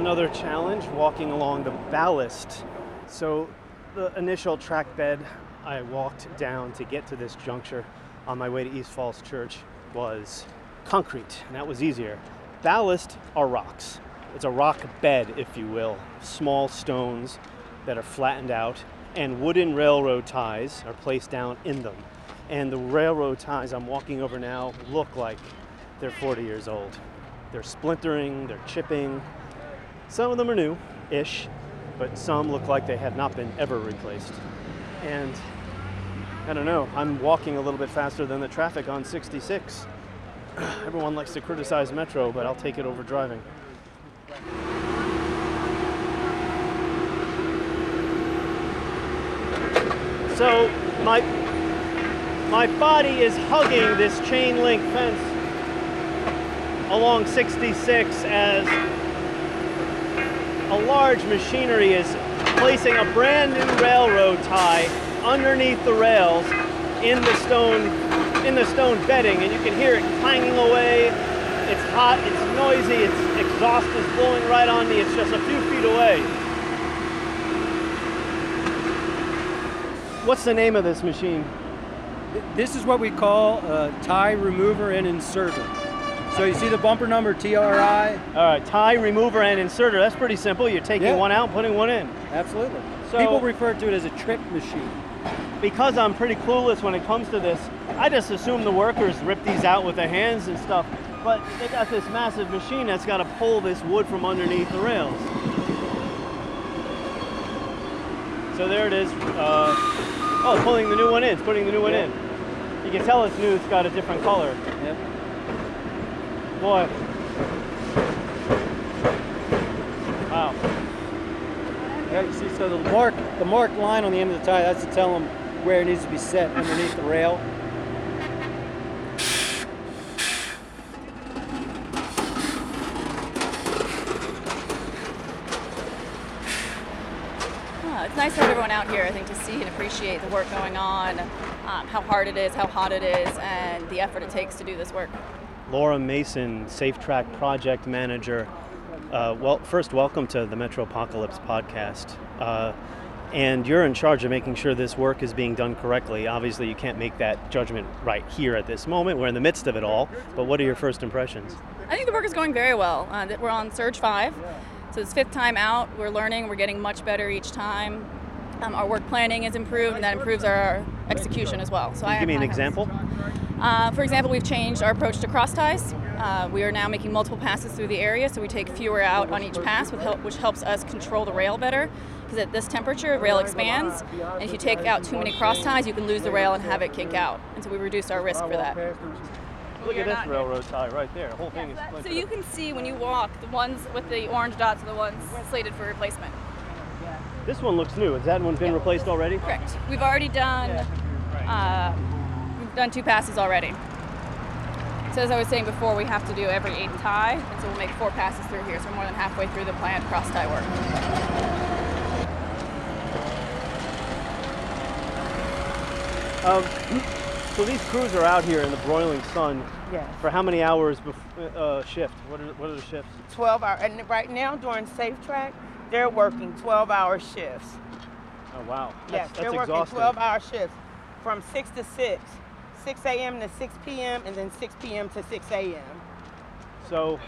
another 0.00 0.28
challenge 0.30 0.86
walking 0.96 1.30
along 1.30 1.62
the 1.62 1.70
ballast. 1.90 2.64
So, 3.06 3.46
the 3.94 4.10
initial 4.16 4.56
track 4.56 4.96
bed 4.96 5.20
I 5.62 5.82
walked 5.82 6.26
down 6.38 6.72
to 6.72 6.84
get 6.84 7.06
to 7.08 7.16
this 7.16 7.36
juncture 7.44 7.84
on 8.26 8.38
my 8.38 8.48
way 8.48 8.64
to 8.64 8.70
East 8.70 8.90
Falls 8.90 9.20
Church 9.20 9.58
was 9.94 10.44
concrete, 10.84 11.42
and 11.46 11.56
that 11.56 11.66
was 11.66 11.82
easier. 11.82 12.18
Ballast 12.62 13.16
are 13.34 13.46
rocks. 13.46 14.00
It's 14.34 14.44
a 14.44 14.50
rock 14.50 14.78
bed, 15.00 15.34
if 15.36 15.56
you 15.56 15.66
will, 15.66 15.98
small 16.22 16.68
stones 16.68 17.38
that 17.86 17.98
are 17.98 18.02
flattened 18.02 18.50
out, 18.50 18.82
and 19.16 19.40
wooden 19.40 19.74
railroad 19.74 20.26
ties 20.26 20.84
are 20.86 20.92
placed 20.92 21.30
down 21.30 21.56
in 21.64 21.82
them. 21.82 21.96
And 22.48 22.70
the 22.72 22.78
railroad 22.78 23.38
ties 23.38 23.72
I'm 23.72 23.86
walking 23.86 24.22
over 24.22 24.38
now 24.38 24.72
look 24.90 25.16
like 25.16 25.38
they're 26.00 26.10
40 26.10 26.42
years 26.42 26.68
old. 26.68 26.98
They're 27.52 27.62
splintering, 27.62 28.46
they're 28.46 28.60
chipping, 28.66 29.20
some 30.10 30.32
of 30.32 30.38
them 30.38 30.50
are 30.50 30.56
new 30.56 30.76
ish, 31.12 31.46
but 31.96 32.18
some 32.18 32.50
look 32.50 32.66
like 32.66 32.84
they 32.84 32.96
have 32.96 33.16
not 33.16 33.36
been 33.36 33.52
ever 33.58 33.78
replaced. 33.78 34.32
And 35.04 35.32
I 36.46 36.52
don't 36.52 36.64
know, 36.64 36.88
I'm 36.96 37.20
walking 37.20 37.56
a 37.56 37.60
little 37.60 37.78
bit 37.78 37.90
faster 37.90 38.26
than 38.26 38.40
the 38.40 38.48
traffic 38.48 38.88
on 38.88 39.04
66. 39.04 39.86
Everyone 40.86 41.14
likes 41.14 41.32
to 41.34 41.40
criticize 41.40 41.92
Metro, 41.92 42.32
but 42.32 42.46
I'll 42.46 42.54
take 42.54 42.78
it 42.78 42.86
over 42.86 43.02
driving. 43.02 43.42
So 50.36 50.70
my 51.04 51.20
my 52.50 52.66
body 52.78 53.20
is 53.20 53.36
hugging 53.48 53.96
this 53.96 54.18
chain 54.28 54.62
link 54.62 54.82
fence 54.92 55.20
along 56.90 57.26
66 57.26 58.24
as 58.24 58.66
a 60.70 60.86
large 60.86 61.22
machinery 61.24 61.92
is 61.92 62.16
placing 62.58 62.96
a 62.96 63.04
brand 63.12 63.52
new 63.52 63.84
railroad 63.84 64.42
tie 64.44 64.88
underneath 65.24 65.82
the 65.84 65.92
rails 65.92 66.44
in 67.02 67.20
the 67.20 67.34
stone 67.36 67.82
in 68.46 68.54
the 68.54 68.64
stone 68.66 68.96
bedding 69.06 69.36
and 69.38 69.52
you 69.52 69.58
can 69.60 69.74
hear 69.78 69.94
it 69.94 70.02
clanging 70.20 70.56
away 70.56 71.06
it's 71.68 71.90
hot 71.92 72.18
it's 72.26 72.56
noisy 72.56 73.04
its 73.04 73.14
exhaust 73.38 73.86
is 73.88 74.06
blowing 74.16 74.42
right 74.48 74.68
on 74.68 74.88
me 74.88 75.00
it's 75.00 75.14
just 75.14 75.32
a 75.32 75.38
few 75.40 75.60
feet 75.70 75.84
away 75.84 76.20
what's 80.26 80.44
the 80.44 80.54
name 80.54 80.76
of 80.76 80.84
this 80.84 81.02
machine 81.02 81.44
This 82.54 82.76
is 82.76 82.84
what 82.84 83.00
we 83.00 83.10
call 83.10 83.58
a 83.66 83.92
tie 84.02 84.32
remover 84.32 84.90
and 84.92 85.04
inserter. 85.06 85.64
So 86.36 86.44
you 86.44 86.54
see 86.54 86.68
the 86.68 86.78
bumper 86.78 87.08
number 87.08 87.34
TRI? 87.34 87.56
all 87.56 88.18
right 88.34 88.64
tie 88.66 88.94
remover 88.94 89.42
and 89.42 89.58
inserter 89.58 89.98
that's 89.98 90.14
pretty 90.16 90.36
simple 90.36 90.68
you're 90.68 90.80
taking 90.82 91.08
Yeah. 91.08 91.16
one 91.16 91.32
out 91.32 91.52
putting 91.52 91.74
one 91.74 91.90
in 91.90 92.08
Absolutely. 92.32 92.80
So- 93.10 93.18
People 93.18 93.40
refer 93.40 93.74
to 93.74 93.88
it 93.88 93.92
as 93.94 94.04
a 94.04 94.10
trick 94.10 94.38
machine. 94.52 94.88
Because 95.60 95.98
I'm 95.98 96.14
pretty 96.14 96.36
clueless 96.36 96.82
when 96.82 96.94
it 96.94 97.04
comes 97.04 97.28
to 97.30 97.40
this, 97.40 97.60
I 97.98 98.08
just 98.08 98.30
assume 98.30 98.64
the 98.64 98.70
workers 98.70 99.16
rip 99.18 99.42
these 99.44 99.64
out 99.64 99.84
with 99.84 99.96
their 99.96 100.08
hands 100.08 100.48
and 100.48 100.58
stuff. 100.58 100.86
But 101.22 101.42
they 101.58 101.68
got 101.68 101.90
this 101.90 102.04
massive 102.08 102.50
machine 102.50 102.86
that's 102.86 103.04
got 103.04 103.18
to 103.18 103.24
pull 103.38 103.60
this 103.60 103.82
wood 103.82 104.06
from 104.06 104.24
underneath 104.24 104.70
the 104.70 104.78
rails. 104.78 105.20
So 108.56 108.68
there 108.68 108.86
it 108.86 108.92
is. 108.92 109.10
Uh, 109.12 109.74
oh, 110.44 110.54
it's 110.54 110.64
pulling 110.64 110.88
the 110.88 110.96
new 110.96 111.10
one 111.10 111.24
in. 111.24 111.30
It's 111.30 111.42
putting 111.42 111.66
the 111.66 111.72
new 111.72 111.82
one 111.82 111.92
Yeah. 111.92 112.04
in. 112.04 112.86
You 112.86 112.90
can 112.90 113.04
tell 113.04 113.24
it's 113.24 113.36
new. 113.38 113.54
It's 113.54 113.66
got 113.66 113.84
a 113.84 113.90
different 113.90 114.22
color. 114.22 114.56
Yep. 114.82 114.96
Boy. 116.60 116.88
Wow. 120.30 120.54
Yeah, 122.10 122.22
you 122.22 122.32
see, 122.32 122.48
so 122.56 122.68
the 122.68 122.78
mark, 122.90 123.14
the 123.38 123.44
marked 123.44 123.76
line 123.76 124.04
on 124.04 124.12
the 124.12 124.18
end 124.18 124.30
of 124.32 124.40
the 124.40 124.46
tie, 124.46 124.62
that's 124.62 124.84
to 124.84 124.92
tell 124.92 125.18
them 125.18 125.28
where 125.64 125.82
it 125.82 125.86
needs 125.86 126.04
to 126.04 126.10
be 126.10 126.18
set 126.18 126.50
underneath 126.56 126.96
the 126.96 127.02
rail. 127.02 127.40
Uh, 137.84 138.04
it's 138.04 138.16
nice 138.16 138.34
to 138.34 138.40
have 138.40 138.50
everyone 138.50 138.70
out 138.70 138.88
here, 138.90 139.02
I 139.02 139.10
think, 139.10 139.26
to 139.26 139.34
see 139.34 139.52
and 139.52 139.64
appreciate 139.64 140.22
the 140.22 140.28
work 140.28 140.48
going 140.50 140.76
on, 140.76 141.18
um, 141.20 141.86
how 141.88 142.00
hard 142.00 142.28
it 142.28 142.36
is, 142.38 142.54
how 142.54 142.66
hot 142.66 142.92
it 142.92 143.02
is, 143.02 143.36
and 143.38 143.88
the 143.90 144.00
effort 144.00 144.22
it 144.22 144.30
takes 144.30 144.54
to 144.56 144.64
do 144.64 144.76
this 144.76 144.92
work. 144.92 145.10
Laura 145.70 145.98
Mason, 145.98 146.68
Safe 146.68 146.98
Track 146.98 147.30
Project 147.34 147.86
Manager. 147.86 148.48
Uh, 149.12 149.36
well, 149.38 149.58
first, 149.58 149.92
welcome 149.92 150.26
to 150.28 150.46
the 150.46 150.56
Metro 150.56 150.84
Apocalypse 150.84 151.38
podcast. 151.40 152.16
Uh, 152.38 152.72
and 153.32 153.66
you're 153.66 153.84
in 153.84 153.94
charge 153.94 154.24
of 154.24 154.30
making 154.30 154.54
sure 154.56 154.74
this 154.74 154.96
work 154.98 155.22
is 155.22 155.32
being 155.32 155.54
done 155.54 155.76
correctly. 155.76 156.26
Obviously, 156.26 156.68
you 156.68 156.74
can't 156.74 156.98
make 156.98 157.16
that 157.18 157.50
judgment 157.50 157.86
right 158.04 158.28
here 158.30 158.56
at 158.56 158.66
this 158.66 158.86
moment. 158.86 159.18
We're 159.18 159.28
in 159.28 159.34
the 159.34 159.40
midst 159.40 159.66
of 159.66 159.76
it 159.76 159.84
all. 159.84 160.08
But 160.34 160.44
what 160.44 160.60
are 160.60 160.64
your 160.64 160.74
first 160.74 161.02
impressions? 161.02 161.56
I 161.88 161.94
think 161.94 162.06
the 162.06 162.12
work 162.12 162.24
is 162.24 162.32
going 162.32 162.52
very 162.52 162.74
well. 162.74 163.08
Uh, 163.10 163.26
that 163.26 163.40
we're 163.40 163.50
on 163.50 163.72
Surge 163.72 163.98
5, 163.98 164.34
so 164.92 165.00
it's 165.00 165.12
fifth 165.12 165.30
time 165.30 165.56
out. 165.56 165.88
We're 165.98 166.10
learning, 166.10 166.48
we're 166.48 166.56
getting 166.56 166.80
much 166.80 167.04
better 167.04 167.28
each 167.30 167.52
time. 167.52 168.04
Um, 168.62 168.74
our 168.74 168.86
work 168.86 169.06
planning 169.08 169.44
is 169.44 169.54
improved, 169.54 169.94
and 169.94 170.04
that 170.04 170.16
improves 170.16 170.44
our 170.44 170.84
execution 171.08 171.60
as 171.60 171.70
well. 171.70 171.94
So 171.94 172.02
Can 172.02 172.10
you 172.10 172.16
I 172.16 172.20
give 172.20 172.28
me 172.28 172.34
an 172.34 172.42
example? 172.42 172.88
Uh, 173.60 173.90
for 173.92 174.02
example, 174.02 174.30
we've 174.30 174.44
changed 174.44 174.82
our 174.82 174.90
approach 174.90 175.18
to 175.18 175.26
cross 175.26 175.52
ties. 175.52 175.94
Uh, 176.18 176.48
we 176.52 176.62
are 176.62 176.72
now 176.72 176.86
making 176.86 177.12
multiple 177.12 177.38
passes 177.38 177.72
through 177.72 177.86
the 177.86 177.98
area, 177.98 178.28
so 178.28 178.40
we 178.40 178.48
take 178.48 178.68
fewer 178.68 179.00
out 179.00 179.30
on 179.30 179.42
each 179.42 179.60
pass, 179.62 179.90
help, 179.90 180.22
which 180.22 180.36
helps 180.36 180.62
us 180.62 180.84
control 180.84 181.24
the 181.24 181.32
rail 181.32 181.56
better. 181.56 181.90
Because 182.30 182.46
at 182.46 182.52
this 182.52 182.68
temperature, 182.68 183.14
the 183.14 183.18
rail 183.18 183.40
expands, 183.40 184.04
and 184.12 184.40
if 184.40 184.52
you 184.52 184.58
take 184.58 184.86
out 184.86 185.02
too 185.02 185.18
many 185.18 185.36
cross 185.36 185.64
ties, 185.64 185.84
you 185.84 185.92
can 185.92 186.06
lose 186.06 186.22
the 186.22 186.30
rail 186.30 186.54
and 186.54 186.62
have 186.62 186.80
it 186.80 186.92
kink 186.92 187.12
out. 187.12 187.40
And 187.56 187.64
so 187.64 187.70
we 187.70 187.76
reduce 187.76 188.08
our 188.08 188.22
risk 188.22 188.38
for 188.44 188.50
that. 188.50 188.76
Look 189.84 189.96
at 189.96 190.06
this 190.06 190.26
railroad 190.28 190.62
tie 190.68 190.88
right 190.90 191.12
there. 191.12 191.30
The 191.30 191.36
whole 191.36 191.50
thing 191.50 191.70
is 191.70 191.78
So 192.04 192.08
you 192.08 192.26
can 192.26 192.44
see 192.44 192.72
when 192.72 192.84
you 192.84 192.94
walk, 192.94 193.32
the 193.40 193.48
ones 193.48 193.80
with 193.92 194.08
the 194.10 194.28
orange 194.28 194.56
dots 194.56 194.80
are 194.84 194.86
the 194.86 194.94
ones 194.94 195.20
slated 195.48 195.74
for 195.74 195.86
replacement. 195.86 196.32
This 197.46 197.60
one 197.62 197.76
looks 197.76 197.96
new. 197.96 198.12
Has 198.12 198.24
that 198.26 198.40
one 198.40 198.54
been 198.54 198.74
replaced 198.74 199.08
already? 199.08 199.38
Correct. 199.38 199.76
We've 199.88 200.02
already 200.02 200.28
done 200.28 200.70
uh, 200.70 201.96
we've 202.60 202.76
done 202.76 202.92
two 202.92 203.02
passes 203.02 203.38
already. 203.38 203.72
So 205.14 205.22
as 205.22 205.32
I 205.32 205.36
was 205.36 205.48
saying 205.48 205.64
before, 205.64 205.96
we 205.96 206.04
have 206.04 206.24
to 206.28 206.34
do 206.36 206.44
every 206.44 206.74
eighth 206.74 206.96
tie, 207.00 207.32
and 207.32 207.60
so 207.60 207.66
we'll 207.66 207.78
make 207.78 207.90
four 207.90 208.12
passes 208.12 208.46
through 208.46 208.62
here. 208.62 208.78
So 208.78 208.88
we're 208.90 208.94
more 208.94 209.04
than 209.04 209.14
halfway 209.14 209.48
through 209.48 209.64
the 209.64 209.72
planned 209.72 210.04
cross 210.04 210.30
tie 210.30 210.46
work. 210.46 211.79
Um, 216.44 216.64
so 217.54 217.64
these 217.64 217.82
crews 217.88 218.14
are 218.14 218.24
out 218.24 218.44
here 218.44 218.60
in 218.60 218.70
the 218.70 218.76
broiling 218.78 219.22
sun 219.34 219.62
Yes. 219.92 220.08
for 220.20 220.30
how 220.30 220.40
many 220.40 220.62
hours 220.62 220.98
bef- 221.00 221.54
uh, 221.56 221.84
shift? 221.84 222.14
What 222.28 222.40
are, 222.40 222.54
what 222.54 222.70
are 222.70 222.74
the 222.76 222.82
shifts? 222.82 223.10
12 223.32 223.62
hour. 223.62 223.76
And 223.80 224.08
right 224.08 224.30
now 224.30 224.56
during 224.56 224.86
Safe 224.86 225.20
Track, 225.26 225.52
they're 225.90 226.08
working 226.08 226.54
12 226.60 226.90
hour 226.90 227.18
shifts. 227.18 227.68
Oh 228.54 228.62
wow. 228.68 228.94
That's, 229.08 229.12
yes, 229.12 229.28
that's 229.28 229.40
they're 229.40 229.52
working 229.52 229.74
exhausting. 229.74 229.98
12 229.98 230.18
hour 230.18 230.40
shifts 230.40 230.76
from 231.22 231.42
6 231.52 231.70
to 231.70 231.84
6, 231.84 232.22
6 232.84 233.06
a.m. 233.06 233.40
to 233.40 233.48
6 233.58 233.74
p.m., 233.84 234.22
and 234.24 234.34
then 234.34 234.50
6 234.52 234.74
p.m. 234.80 235.08
to 235.10 235.22
6 235.24 235.46
a.m. 235.50 236.00
So, 236.88 237.20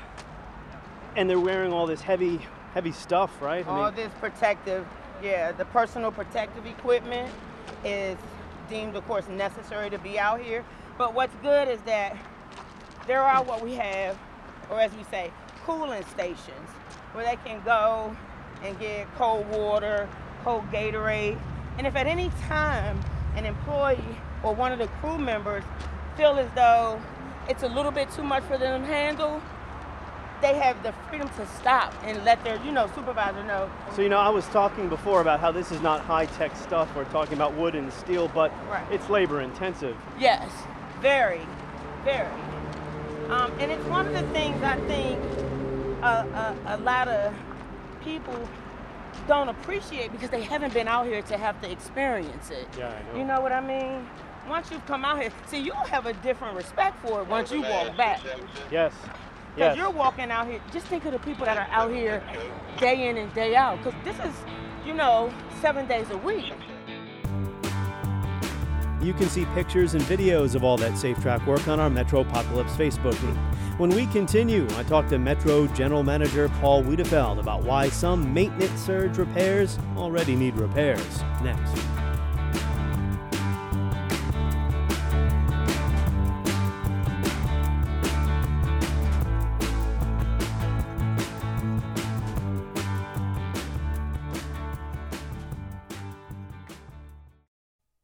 and 1.17 1.29
they're 1.29 1.39
wearing 1.39 1.73
all 1.73 1.87
this 1.87 2.01
heavy, 2.01 2.41
heavy 2.73 2.93
stuff, 2.93 3.43
right? 3.43 3.67
I 3.67 3.71
All 3.71 3.85
mean, 3.87 3.95
this 3.95 4.13
protective, 4.21 4.87
yeah, 5.23 5.53
the 5.53 5.67
personal 5.67 6.11
protective 6.13 6.65
equipment 6.65 7.31
is 7.85 8.17
deemed, 8.73 8.97
of 8.97 9.07
course, 9.07 9.29
necessary 9.29 9.91
to 9.91 9.99
be 9.99 10.19
out 10.19 10.41
here. 10.41 10.65
But 10.97 11.15
what's 11.15 11.35
good 11.43 11.69
is 11.69 11.81
that 11.83 12.17
there 13.07 13.21
are 13.21 13.45
what 13.45 13.63
we 13.63 13.75
have, 13.75 14.17
or 14.71 14.81
as 14.81 14.93
we 14.95 15.05
say, 15.05 15.31
cooling 15.65 16.05
stations 16.07 16.71
where 17.13 17.25
they 17.25 17.37
can 17.45 17.63
go 17.65 18.17
and 18.65 18.79
get 18.81 19.15
cold 19.17 19.47
water, 19.49 20.09
cold 20.43 20.65
Gatorade. 20.73 21.39
And 21.77 21.87
if 21.87 21.95
at 21.97 22.07
any 22.07 22.31
time 22.49 22.99
an 23.37 23.45
employee 23.45 23.99
or 24.43 24.55
one 24.55 24.73
of 24.73 24.79
the 24.79 24.87
crew 24.87 25.19
members 25.19 25.65
feel 26.17 26.39
as 26.39 26.49
though 26.55 27.01
it's 27.49 27.65
a 27.65 27.69
little 27.69 27.93
bit 27.93 28.11
too 28.13 28.23
much 28.23 28.43
for 28.45 28.57
them 28.57 28.81
to 28.81 28.87
handle, 28.87 29.43
they 30.43 30.55
have 30.59 30.83
the 30.83 30.93
freedom 31.09 31.29
to 31.37 31.47
stop 31.47 31.95
and 32.05 32.23
let 32.25 32.43
their, 32.45 32.63
you 32.65 32.73
know, 32.73 32.91
supervisor 32.95 33.43
know. 33.45 33.71
so 33.95 34.03
you 34.03 34.09
know, 34.09 34.19
I 34.19 34.29
was 34.29 34.45
talking 34.49 34.89
before 34.89 35.21
about 35.21 35.41
how 35.41 35.53
this 35.53 35.71
is 35.71 35.81
not 35.81 36.01
high-tech 36.03 36.57
stuff. 36.57 36.95
We're 36.97 37.05
talking 37.07 37.35
about 37.35 37.55
wood 37.55 37.75
and 37.77 37.93
steel, 37.93 38.29
but 38.29 38.53
Right. 38.69 38.85
it's 38.91 39.09
labor-intensive. 39.09 39.97
Yes, 40.19 40.51
very, 41.01 41.41
very. 42.05 42.27
Um, 43.31 43.53
and 43.61 43.71
it's 43.71 43.85
one 43.87 44.07
of 44.07 44.13
the 44.13 44.29
things 44.33 44.61
I 44.63 44.77
think 44.81 45.19
a, 46.03 46.57
a, 46.67 46.75
a 46.75 46.77
lot 46.79 47.07
of 47.09 47.33
people 48.03 48.37
don't 49.29 49.49
appreciate 49.49 50.11
because 50.11 50.31
they 50.31 50.43
haven't 50.43 50.75
been 50.75 50.89
out 50.89 51.07
here 51.07 51.23
to 51.23 51.39
have 51.39 51.61
to 51.63 51.71
experience 51.71 52.51
it. 52.51 52.67
Yeah, 52.77 52.89
I 52.89 53.13
know. 53.13 53.19
You 53.19 53.25
know 53.25 53.41
what 53.41 53.53
I 53.53 53.61
mean? 53.61 54.07
Once 54.49 54.73
you've 54.73 54.85
come 54.87 55.05
out 55.05 55.21
here, 55.21 55.31
see, 55.47 55.59
you'll 55.59 55.77
have 55.77 56.07
a 56.07 56.15
different 56.15 56.57
respect 56.57 56.99
for 57.07 57.21
it 57.23 57.29
once 57.29 57.53
you 57.53 57.63
walk 57.63 57.97
back. 57.97 58.21
Yes. 58.73 58.93
Because 59.55 59.77
Yes. 59.77 59.77
you're 59.77 59.91
walking 59.91 60.31
out 60.31 60.47
here, 60.47 60.61
just 60.73 60.87
think 60.87 61.05
of 61.05 61.13
the 61.13 61.19
people 61.19 61.45
that 61.45 61.57
are 61.59 61.69
out 61.71 61.91
here 61.91 62.23
day 62.79 63.09
in 63.09 63.19
and 63.19 63.33
day 63.35 63.55
out. 63.55 63.79
Because 63.79 63.95
this 64.03 64.17
is, 64.19 64.35
you 64.87 64.95
know, 64.95 65.31
seven 65.61 65.87
days 65.87 66.11
a 66.11 66.17
week. 66.19 66.53
You 69.03 69.13
can 69.13 69.29
see 69.29 69.45
pictures 69.47 69.95
and 69.95 70.03
videos 70.05 70.55
of 70.55 70.63
all 70.63 70.77
that 70.77 70.97
safe 70.97 71.21
track 71.21 71.45
work 71.47 71.67
on 71.67 71.81
our 71.81 71.91
Metro 71.91 72.21
Apocalypse 72.21 72.77
Facebook 72.77 73.19
group. 73.19 73.37
When 73.79 73.91
we 73.91 74.07
continue, 74.07 74.67
I 74.77 74.85
talk 74.85 75.09
to 75.09 75.19
Metro 75.19 75.67
General 75.69 76.05
Manager 76.05 76.49
Paul 76.61 76.85
Wiedefeld 76.85 77.41
about 77.41 77.65
why 77.65 77.89
some 77.89 78.33
maintenance 78.33 78.81
surge 78.81 79.19
repairs 79.19 79.79
already 79.97 80.37
need 80.37 80.55
repairs. 80.57 81.23
Next. 81.43 82.02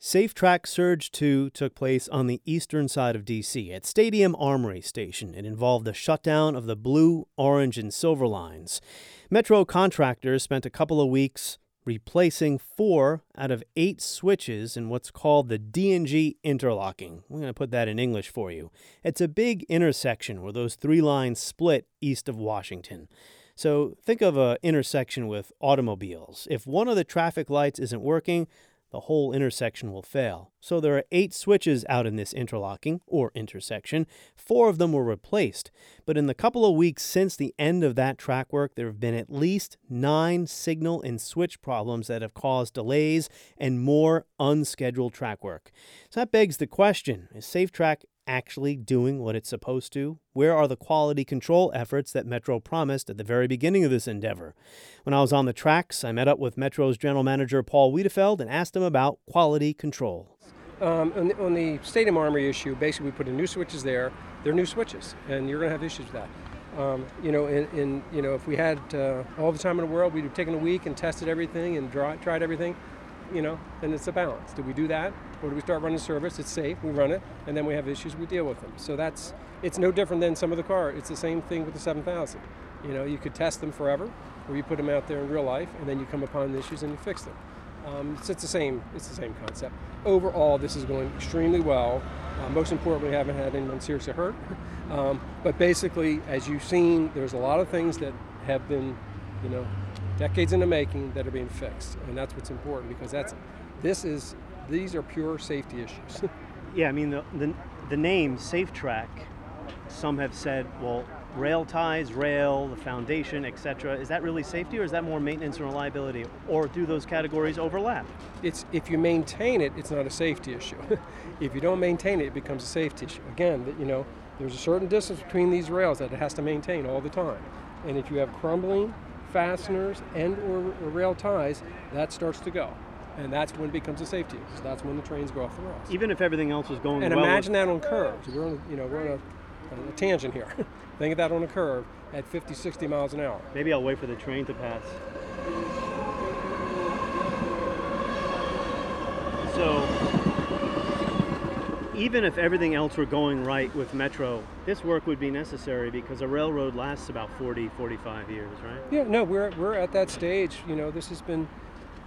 Safe 0.09 0.33
Track 0.33 0.67
Surge 0.67 1.11
2 1.11 1.51
took 1.51 1.75
place 1.75 2.09
on 2.09 2.29
the 2.29 2.41
eastern 2.47 2.89
side 2.89 3.15
of 3.15 3.27
DC 3.27 3.71
at 3.71 3.85
Stadium 3.85 4.35
Armory 4.37 4.81
Station. 4.81 5.35
It 5.35 5.45
involved 5.45 5.85
the 5.85 5.93
shutdown 5.93 6.57
of 6.57 6.65
the 6.65 6.77
blue, 6.77 7.29
orange, 7.37 7.77
and 7.77 7.93
silver 7.93 8.27
lines. 8.27 8.81
Metro 9.29 9.67
contractors 9.67 10.43
spent 10.43 10.65
a 10.65 10.71
couple 10.71 10.99
of 10.99 11.11
weeks 11.11 11.59
replacing 11.85 12.57
four 12.57 13.23
out 13.37 13.51
of 13.51 13.63
eight 13.77 14.01
switches 14.01 14.79
in 14.79 14.89
what's 14.89 15.11
called 15.11 15.51
the 15.51 15.59
D&G 15.59 16.39
interlocking. 16.43 17.23
I'm 17.29 17.37
going 17.37 17.49
to 17.49 17.53
put 17.53 17.71
that 17.73 17.87
in 17.87 17.99
English 17.99 18.31
for 18.31 18.51
you. 18.51 18.71
It's 19.05 19.21
a 19.21 19.29
big 19.29 19.65
intersection 19.65 20.41
where 20.41 20.55
those 20.55 20.75
three 20.75 21.03
lines 21.03 21.39
split 21.39 21.87
east 22.01 22.31
of 22.31 22.39
Washington. 22.39 23.09
So 23.55 23.95
think 24.03 24.23
of 24.23 24.39
a 24.39 24.57
intersection 24.63 25.29
with 25.29 25.53
automobiles. 25.61 26.49
If 26.51 26.67
one 26.67 26.89
of 26.89 26.97
the 26.97 27.05
traffic 27.05 27.51
lights 27.51 27.79
isn't 27.79 28.01
working, 28.01 28.47
the 28.91 29.01
whole 29.01 29.33
intersection 29.33 29.93
will 29.93 30.03
fail. 30.03 30.53
So 30.61 30.81
there 30.81 30.97
are 30.97 31.05
eight 31.13 31.35
switches 31.35 31.85
out 31.89 32.07
in 32.07 32.17
this 32.17 32.33
interlocking 32.33 33.01
or 33.07 33.31
intersection. 33.35 34.07
Four 34.35 34.69
of 34.69 34.79
them 34.79 34.93
were 34.93 35.05
replaced. 35.05 35.71
But 36.07 36.17
in 36.17 36.27
the 36.27 36.35
couple 36.35 36.65
of 36.65 36.75
weeks 36.75 37.03
since 37.03 37.37
the 37.37 37.55
end 37.59 37.85
of 37.85 37.95
that 37.97 38.19
track 38.19 38.53
work, 38.53 38.75
there 38.75 38.87
have 38.87 39.01
been 39.01 39.15
at 39.15 39.33
least 39.33 39.77
nine 39.89 40.47
signal 40.47 41.03
and 41.03 41.21
switch 41.21 41.61
problems 41.61 42.07
that 42.07 42.23
have 42.23 42.35
caused 42.35 42.75
delays 42.75 43.29
and 43.59 43.81
more 43.81 44.27
unscheduled 44.41 45.13
track 45.13 45.45
work. 45.45 45.71
So 46.11 46.21
that 46.21 46.33
begs 46.33 46.57
the 46.57 46.67
question 46.67 47.29
is 47.35 47.45
SafeTrack 47.45 48.03
actually 48.29 48.77
doing 48.77 49.19
what 49.19 49.35
it's 49.35 49.49
supposed 49.49 49.93
to? 49.95 50.19
Where 50.35 50.55
are 50.55 50.69
the 50.69 50.77
quality 50.77 51.25
control 51.25 51.73
efforts 51.75 52.13
that 52.13 52.27
Metro 52.27 52.61
promised 52.61 53.11
at 53.11 53.17
the 53.17 53.25
very 53.25 53.49
beginning 53.49 53.85
of 53.85 53.91
this 53.91 54.07
endeavor? 54.07 54.55
When 55.03 55.15
I 55.15 55.21
was 55.21 55.33
on 55.33 55.47
the 55.47 55.53
tracks, 55.53 56.05
I 56.05 56.13
met 56.13 56.29
up 56.29 56.39
with 56.39 56.59
Metro's 56.59 56.99
general 56.99 57.25
manager 57.25 57.63
Paul 57.63 57.93
Wiedefeld 57.93 58.39
and 58.41 58.51
asked 58.51 58.77
him 58.77 58.83
about 58.83 59.19
quality 59.29 59.75
control. 59.75 60.37
Um, 60.81 61.13
on, 61.17 61.29
the, 61.29 61.45
on 61.45 61.55
the 61.55 61.81
Stadium 61.83 62.17
Armory 62.17 62.49
issue, 62.49 62.77
basically 62.77 63.07
we 63.07 63.13
put 63.13 63.27
in 63.27 63.37
new 63.37 63.49
switches 63.49 63.83
there. 63.83 64.13
They're 64.45 64.53
new 64.53 64.67
switches, 64.67 65.17
and 65.29 65.49
you're 65.49 65.59
going 65.59 65.71
to 65.71 65.73
have 65.73 65.83
issues 65.83 66.07
with 66.07 66.13
that. 66.13 66.29
Um, 66.79 67.07
you 67.23 67.33
know, 67.33 67.47
in, 67.47 67.67
in 67.77 68.05
you 68.13 68.23
know, 68.23 68.35
if 68.35 68.47
we 68.47 68.55
had 68.55 68.79
uh, 68.95 69.25
all 69.39 69.51
the 69.51 69.59
time 69.59 69.81
in 69.81 69.87
the 69.87 69.93
world, 69.93 70.15
we'd 70.15 70.23
have 70.23 70.35
taken 70.35 70.55
a 70.55 70.59
week 70.59 70.87
and 70.87 70.97
tested 70.97 71.29
everything 71.29 71.77
and 71.77 71.91
dry, 71.91 72.15
tried 72.17 72.43
everything. 72.43 72.77
You 73.35 73.43
know, 73.43 73.59
and 73.83 73.93
it's 73.93 74.07
a 74.07 74.13
balance. 74.13 74.53
Do 74.53 74.63
we 74.63 74.73
do 74.73 74.87
that, 74.89 75.13
do 75.43 75.55
we 75.55 75.61
start 75.61 75.83
running 75.83 75.99
service? 75.99 76.39
It's 76.39 76.51
safe, 76.51 76.77
we 76.83 76.91
run 76.91 77.13
it, 77.13 77.23
and 77.47 77.57
then 77.57 77.65
we 77.65 77.75
have 77.75 77.89
issues, 77.89 78.17
we 78.17 78.27
deal 78.27 78.45
with 78.45 78.61
them. 78.61 78.73
So 78.77 78.97
that's 78.97 79.33
it's 79.63 79.79
no 79.79 79.91
different 79.91 80.21
than 80.21 80.37
some 80.37 80.51
of 80.51 80.57
the 80.57 80.63
car. 80.63 80.91
It's 80.91 81.09
the 81.09 81.17
same 81.17 81.43
thing 81.43 81.65
with 81.65 81.75
the 81.75 81.81
7000. 81.81 82.41
You 82.85 82.93
know, 82.93 83.05
you 83.05 83.19
could 83.19 83.35
test 83.35 83.61
them 83.61 83.73
forever, 83.73 84.11
or 84.49 84.57
you 84.57 84.63
put 84.63 84.77
them 84.77 84.89
out 84.89 85.07
there 85.09 85.21
in 85.21 85.29
real 85.29 85.43
life, 85.43 85.69
and 85.81 85.89
then 85.89 85.99
you 85.99 86.07
come 86.07 86.23
upon 86.23 86.53
the 86.53 86.59
issues 86.59 86.83
and 86.83 86.93
you 86.93 86.99
fix 86.99 87.23
them. 87.23 87.35
Um, 87.87 88.19
so 88.23 88.33
it's 88.33 88.43
the 88.43 88.49
same. 88.49 88.83
It's 88.95 89.09
the 89.09 89.15
same 89.15 89.35
concept. 89.45 89.75
Overall, 90.05 90.59
this 90.59 90.77
is 90.77 90.85
going 90.85 91.11
extremely 91.17 91.61
well. 91.61 92.03
Uh, 92.41 92.49
most 92.51 92.71
importantly, 92.71 93.11
we 93.11 93.15
haven't 93.15 93.37
had 93.37 93.55
anyone 93.55 93.81
seriously 93.81 94.13
hurt. 94.13 94.35
Um, 94.89 95.21
but 95.45 95.59
basically, 95.59 96.23
as 96.29 96.49
you've 96.49 96.65
seen, 96.65 97.11
there's 97.13 97.35
a 97.35 97.37
lot 97.37 97.61
of 97.61 97.69
things 97.69 97.99
that 97.99 98.15
have 98.47 98.67
been, 98.71 98.97
you 99.45 99.51
know, 99.51 99.67
decades 100.17 100.55
in 100.55 100.61
the 100.61 100.67
making 100.67 101.13
that 101.13 101.27
are 101.27 101.31
being 101.31 101.51
fixed, 101.51 101.99
and 102.07 102.17
that's 102.17 102.35
what's 102.35 102.49
important 102.49 102.89
because 102.89 103.11
that's 103.11 103.35
this 103.83 104.07
is 104.07 104.35
these 104.69 104.95
are 104.95 105.03
pure 105.03 105.39
safety 105.39 105.83
issues. 105.83 106.23
Yeah, 106.75 106.91
I 106.91 106.93
mean, 106.93 107.09
the, 107.09 107.25
the, 107.39 107.55
the 107.89 107.97
name 107.97 108.37
SafeTrack, 108.37 109.09
some 109.89 110.19
have 110.19 110.35
said, 110.35 110.67
well, 110.83 111.03
rail 111.35 111.65
ties, 111.65 112.13
rail, 112.13 112.69
the 112.69 112.77
foundation, 112.77 113.47
etc. 113.47 113.97
Is 113.97 114.09
that 114.09 114.23
really 114.23 114.43
safety 114.43 114.79
or 114.79 114.83
is 114.83 114.91
that 114.91 115.03
more 115.03 115.19
maintenance 115.19 115.57
and 115.57 115.67
reliability? 115.67 116.27
Or 116.47 116.69
do 116.69 116.85
those 116.85 117.07
categories 117.07 117.59
overlap? 117.59 118.07
it's 118.43 118.65
if 118.73 118.91
you 118.91 118.99
maintain 118.99 119.61
it, 119.61 119.73
it's 119.77 119.91
not 119.91 120.07
a 120.07 120.11
safety 120.11 120.55
issue. 120.55 120.77
if 121.41 121.55
you 121.55 121.61
don't 121.61 121.81
maintain 121.81 122.21
it, 122.21 122.27
it 122.27 122.35
becomes 122.35 122.63
a 122.63 122.67
safety 122.67 123.07
issue. 123.07 123.23
Again, 123.33 123.65
that 123.65 123.79
you 123.79 123.87
know, 123.87 124.07
there's 124.39 124.55
a 124.55 124.59
certain 124.59 124.89
distance 124.89 125.21
between 125.21 125.51
these 125.51 125.71
rails 125.71 125.99
that 125.99 126.13
it 126.13 126.19
has 126.19 126.35
to 126.35 126.43
maintain 126.43 126.87
all 126.87 127.01
the 127.01 127.09
time. 127.09 127.43
And 127.87 127.97
if 127.97 128.11
you 128.11 128.19
have 128.19 128.33
crumbling 128.35 128.95
fasteners 129.33 130.03
and 130.15 130.39
or, 130.39 130.59
or 130.85 130.91
rail 130.91 131.15
ties, 131.15 131.63
that 131.93 132.13
starts 132.13 132.41
to 132.41 132.51
go. 132.51 132.73
And 133.19 133.33
that's 133.33 133.53
when 133.53 133.69
it 133.69 133.73
becomes 133.73 134.01
a 134.01 134.07
safety. 134.07 134.39
So 134.57 134.63
that's 134.63 134.85
when 134.85 134.97
the 134.97 135.03
trains 135.03 135.31
go 135.31 135.43
off 135.43 135.57
the 135.57 135.63
rails. 135.63 135.91
Even 135.91 136.11
if 136.11 136.21
everything 136.21 136.51
else 136.51 136.71
is 136.71 136.79
going 136.79 137.03
and 137.03 137.15
well. 137.15 137.25
imagine 137.25 137.53
that 137.53 137.69
on 137.69 137.81
curves. 137.81 138.29
We're 138.29 138.47
on, 138.47 138.63
a, 138.67 138.71
you 138.71 138.77
know, 138.77 138.87
we're 138.87 139.01
on 139.01 139.21
a, 139.77 139.89
a 139.89 139.93
tangent 139.97 140.33
here. 140.33 140.47
Think 140.99 141.13
of 141.13 141.19
that 141.19 141.33
on 141.33 141.43
a 141.43 141.49
curve 141.49 141.85
at 142.13 142.25
50, 142.25 142.55
60 142.55 142.87
miles 142.87 143.15
an 143.15 143.21
hour. 143.21 143.41
Maybe 143.55 143.73
I'll 143.73 143.83
wait 143.83 143.99
for 143.99 144.07
the 144.07 144.17
train 144.17 144.47
to 144.47 144.55
pass. 144.55 144.83
So, 149.55 149.85
even 151.97 152.25
if 152.25 152.39
everything 152.39 152.77
else 152.77 152.97
were 152.97 153.05
going 153.05 153.43
right 153.43 153.75
with 153.75 153.93
Metro, 153.93 154.45
this 154.65 154.85
work 154.85 155.09
would 155.09 155.19
be 155.19 155.33
necessary 155.33 155.91
because 155.91 156.21
a 156.21 156.29
railroad 156.29 156.77
lasts 156.77 157.09
about 157.09 157.29
40, 157.39 157.69
45 157.77 158.31
years, 158.31 158.51
right? 158.63 158.81
Yeah, 158.93 159.03
no, 159.03 159.25
we're, 159.25 159.51
we're 159.59 159.75
at 159.75 159.93
that 159.93 160.11
stage. 160.11 160.59
You 160.69 160.77
know, 160.77 160.93
this 160.93 161.09
has 161.09 161.21
been 161.21 161.49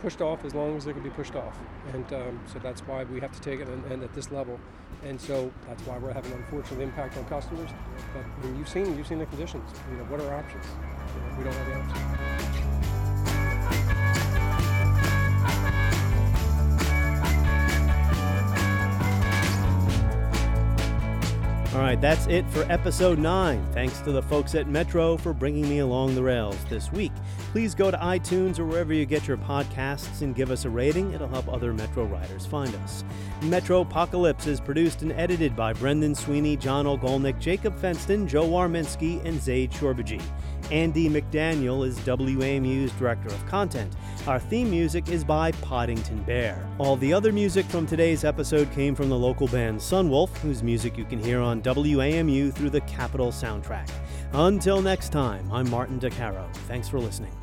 pushed 0.01 0.21
off 0.21 0.43
as 0.45 0.55
long 0.55 0.75
as 0.75 0.87
it 0.87 0.93
can 0.93 1.03
be 1.03 1.09
pushed 1.09 1.35
off. 1.35 1.57
And 1.93 2.11
um, 2.13 2.39
so 2.51 2.59
that's 2.59 2.81
why 2.81 3.03
we 3.05 3.19
have 3.19 3.31
to 3.31 3.41
take 3.41 3.59
it 3.59 3.67
and, 3.67 3.85
and, 3.91 4.03
at 4.03 4.13
this 4.13 4.31
level. 4.31 4.59
And 5.03 5.19
so 5.19 5.51
that's 5.67 5.85
why 5.85 5.97
we're 5.97 6.13
having 6.13 6.31
an 6.31 6.39
unfortunate 6.39 6.81
impact 6.81 7.17
on 7.17 7.25
customers. 7.25 7.69
But 8.13 8.45
mean, 8.45 8.57
you've 8.57 8.69
seen 8.69 8.97
you've 8.97 9.07
seen 9.07 9.19
the 9.19 9.25
conditions. 9.27 9.69
You 9.91 9.97
know, 9.97 10.03
what 10.05 10.19
are 10.19 10.27
our 10.29 10.39
options? 10.39 10.65
You 11.15 11.21
know, 11.21 11.37
we 11.37 11.43
don't 11.43 11.53
have 11.53 11.67
the 11.67 11.95
options. 11.95 12.80
All 21.73 21.79
right, 21.79 22.01
that's 22.01 22.27
it 22.27 22.45
for 22.49 22.63
episode 22.69 23.17
9. 23.17 23.71
Thanks 23.71 23.99
to 24.01 24.11
the 24.11 24.21
folks 24.21 24.55
at 24.55 24.67
Metro 24.67 25.15
for 25.15 25.31
bringing 25.31 25.69
me 25.69 25.79
along 25.79 26.15
the 26.15 26.21
rails 26.21 26.57
this 26.65 26.91
week. 26.91 27.13
Please 27.53 27.73
go 27.73 27.89
to 27.89 27.95
iTunes 27.95 28.59
or 28.59 28.65
wherever 28.65 28.93
you 28.93 29.05
get 29.05 29.25
your 29.25 29.37
podcasts 29.37 30.21
and 30.21 30.35
give 30.35 30.51
us 30.51 30.65
a 30.65 30.69
rating. 30.69 31.13
It'll 31.13 31.29
help 31.29 31.47
other 31.47 31.71
Metro 31.73 32.03
riders 32.03 32.45
find 32.45 32.75
us. 32.75 33.05
Metro 33.43 33.79
Apocalypse 33.79 34.47
is 34.47 34.59
produced 34.59 35.01
and 35.01 35.13
edited 35.13 35.55
by 35.55 35.71
Brendan 35.71 36.13
Sweeney, 36.13 36.57
John 36.57 36.83
Ogolnik, 36.87 37.39
Jacob 37.39 37.79
Fenston, 37.79 38.27
Joe 38.27 38.49
Warminski, 38.49 39.23
and 39.23 39.41
Zaid 39.41 39.71
Shorbagy. 39.71 40.21
Andy 40.71 41.09
McDaniel 41.09 41.85
is 41.85 41.99
WAMU's 41.99 42.91
Director 42.93 43.27
of 43.27 43.45
Content. 43.45 43.93
Our 44.25 44.39
theme 44.39 44.71
music 44.71 45.09
is 45.09 45.23
by 45.23 45.51
Poddington 45.51 46.23
Bear. 46.23 46.65
All 46.77 46.95
the 46.95 47.13
other 47.13 47.33
music 47.33 47.65
from 47.65 47.85
today's 47.85 48.23
episode 48.23 48.71
came 48.71 48.95
from 48.95 49.09
the 49.09 49.17
local 49.17 49.47
band 49.47 49.79
Sunwolf, 49.79 50.29
whose 50.37 50.63
music 50.63 50.97
you 50.97 51.03
can 51.03 51.21
hear 51.21 51.41
on 51.41 51.61
WAMU 51.61 52.53
through 52.53 52.69
the 52.69 52.81
Capitol 52.81 53.31
soundtrack. 53.31 53.89
Until 54.31 54.81
next 54.81 55.09
time, 55.09 55.51
I'm 55.51 55.69
Martin 55.69 55.99
Di 55.99 56.09
Caro. 56.09 56.47
Thanks 56.67 56.87
for 56.87 56.99
listening. 56.99 57.33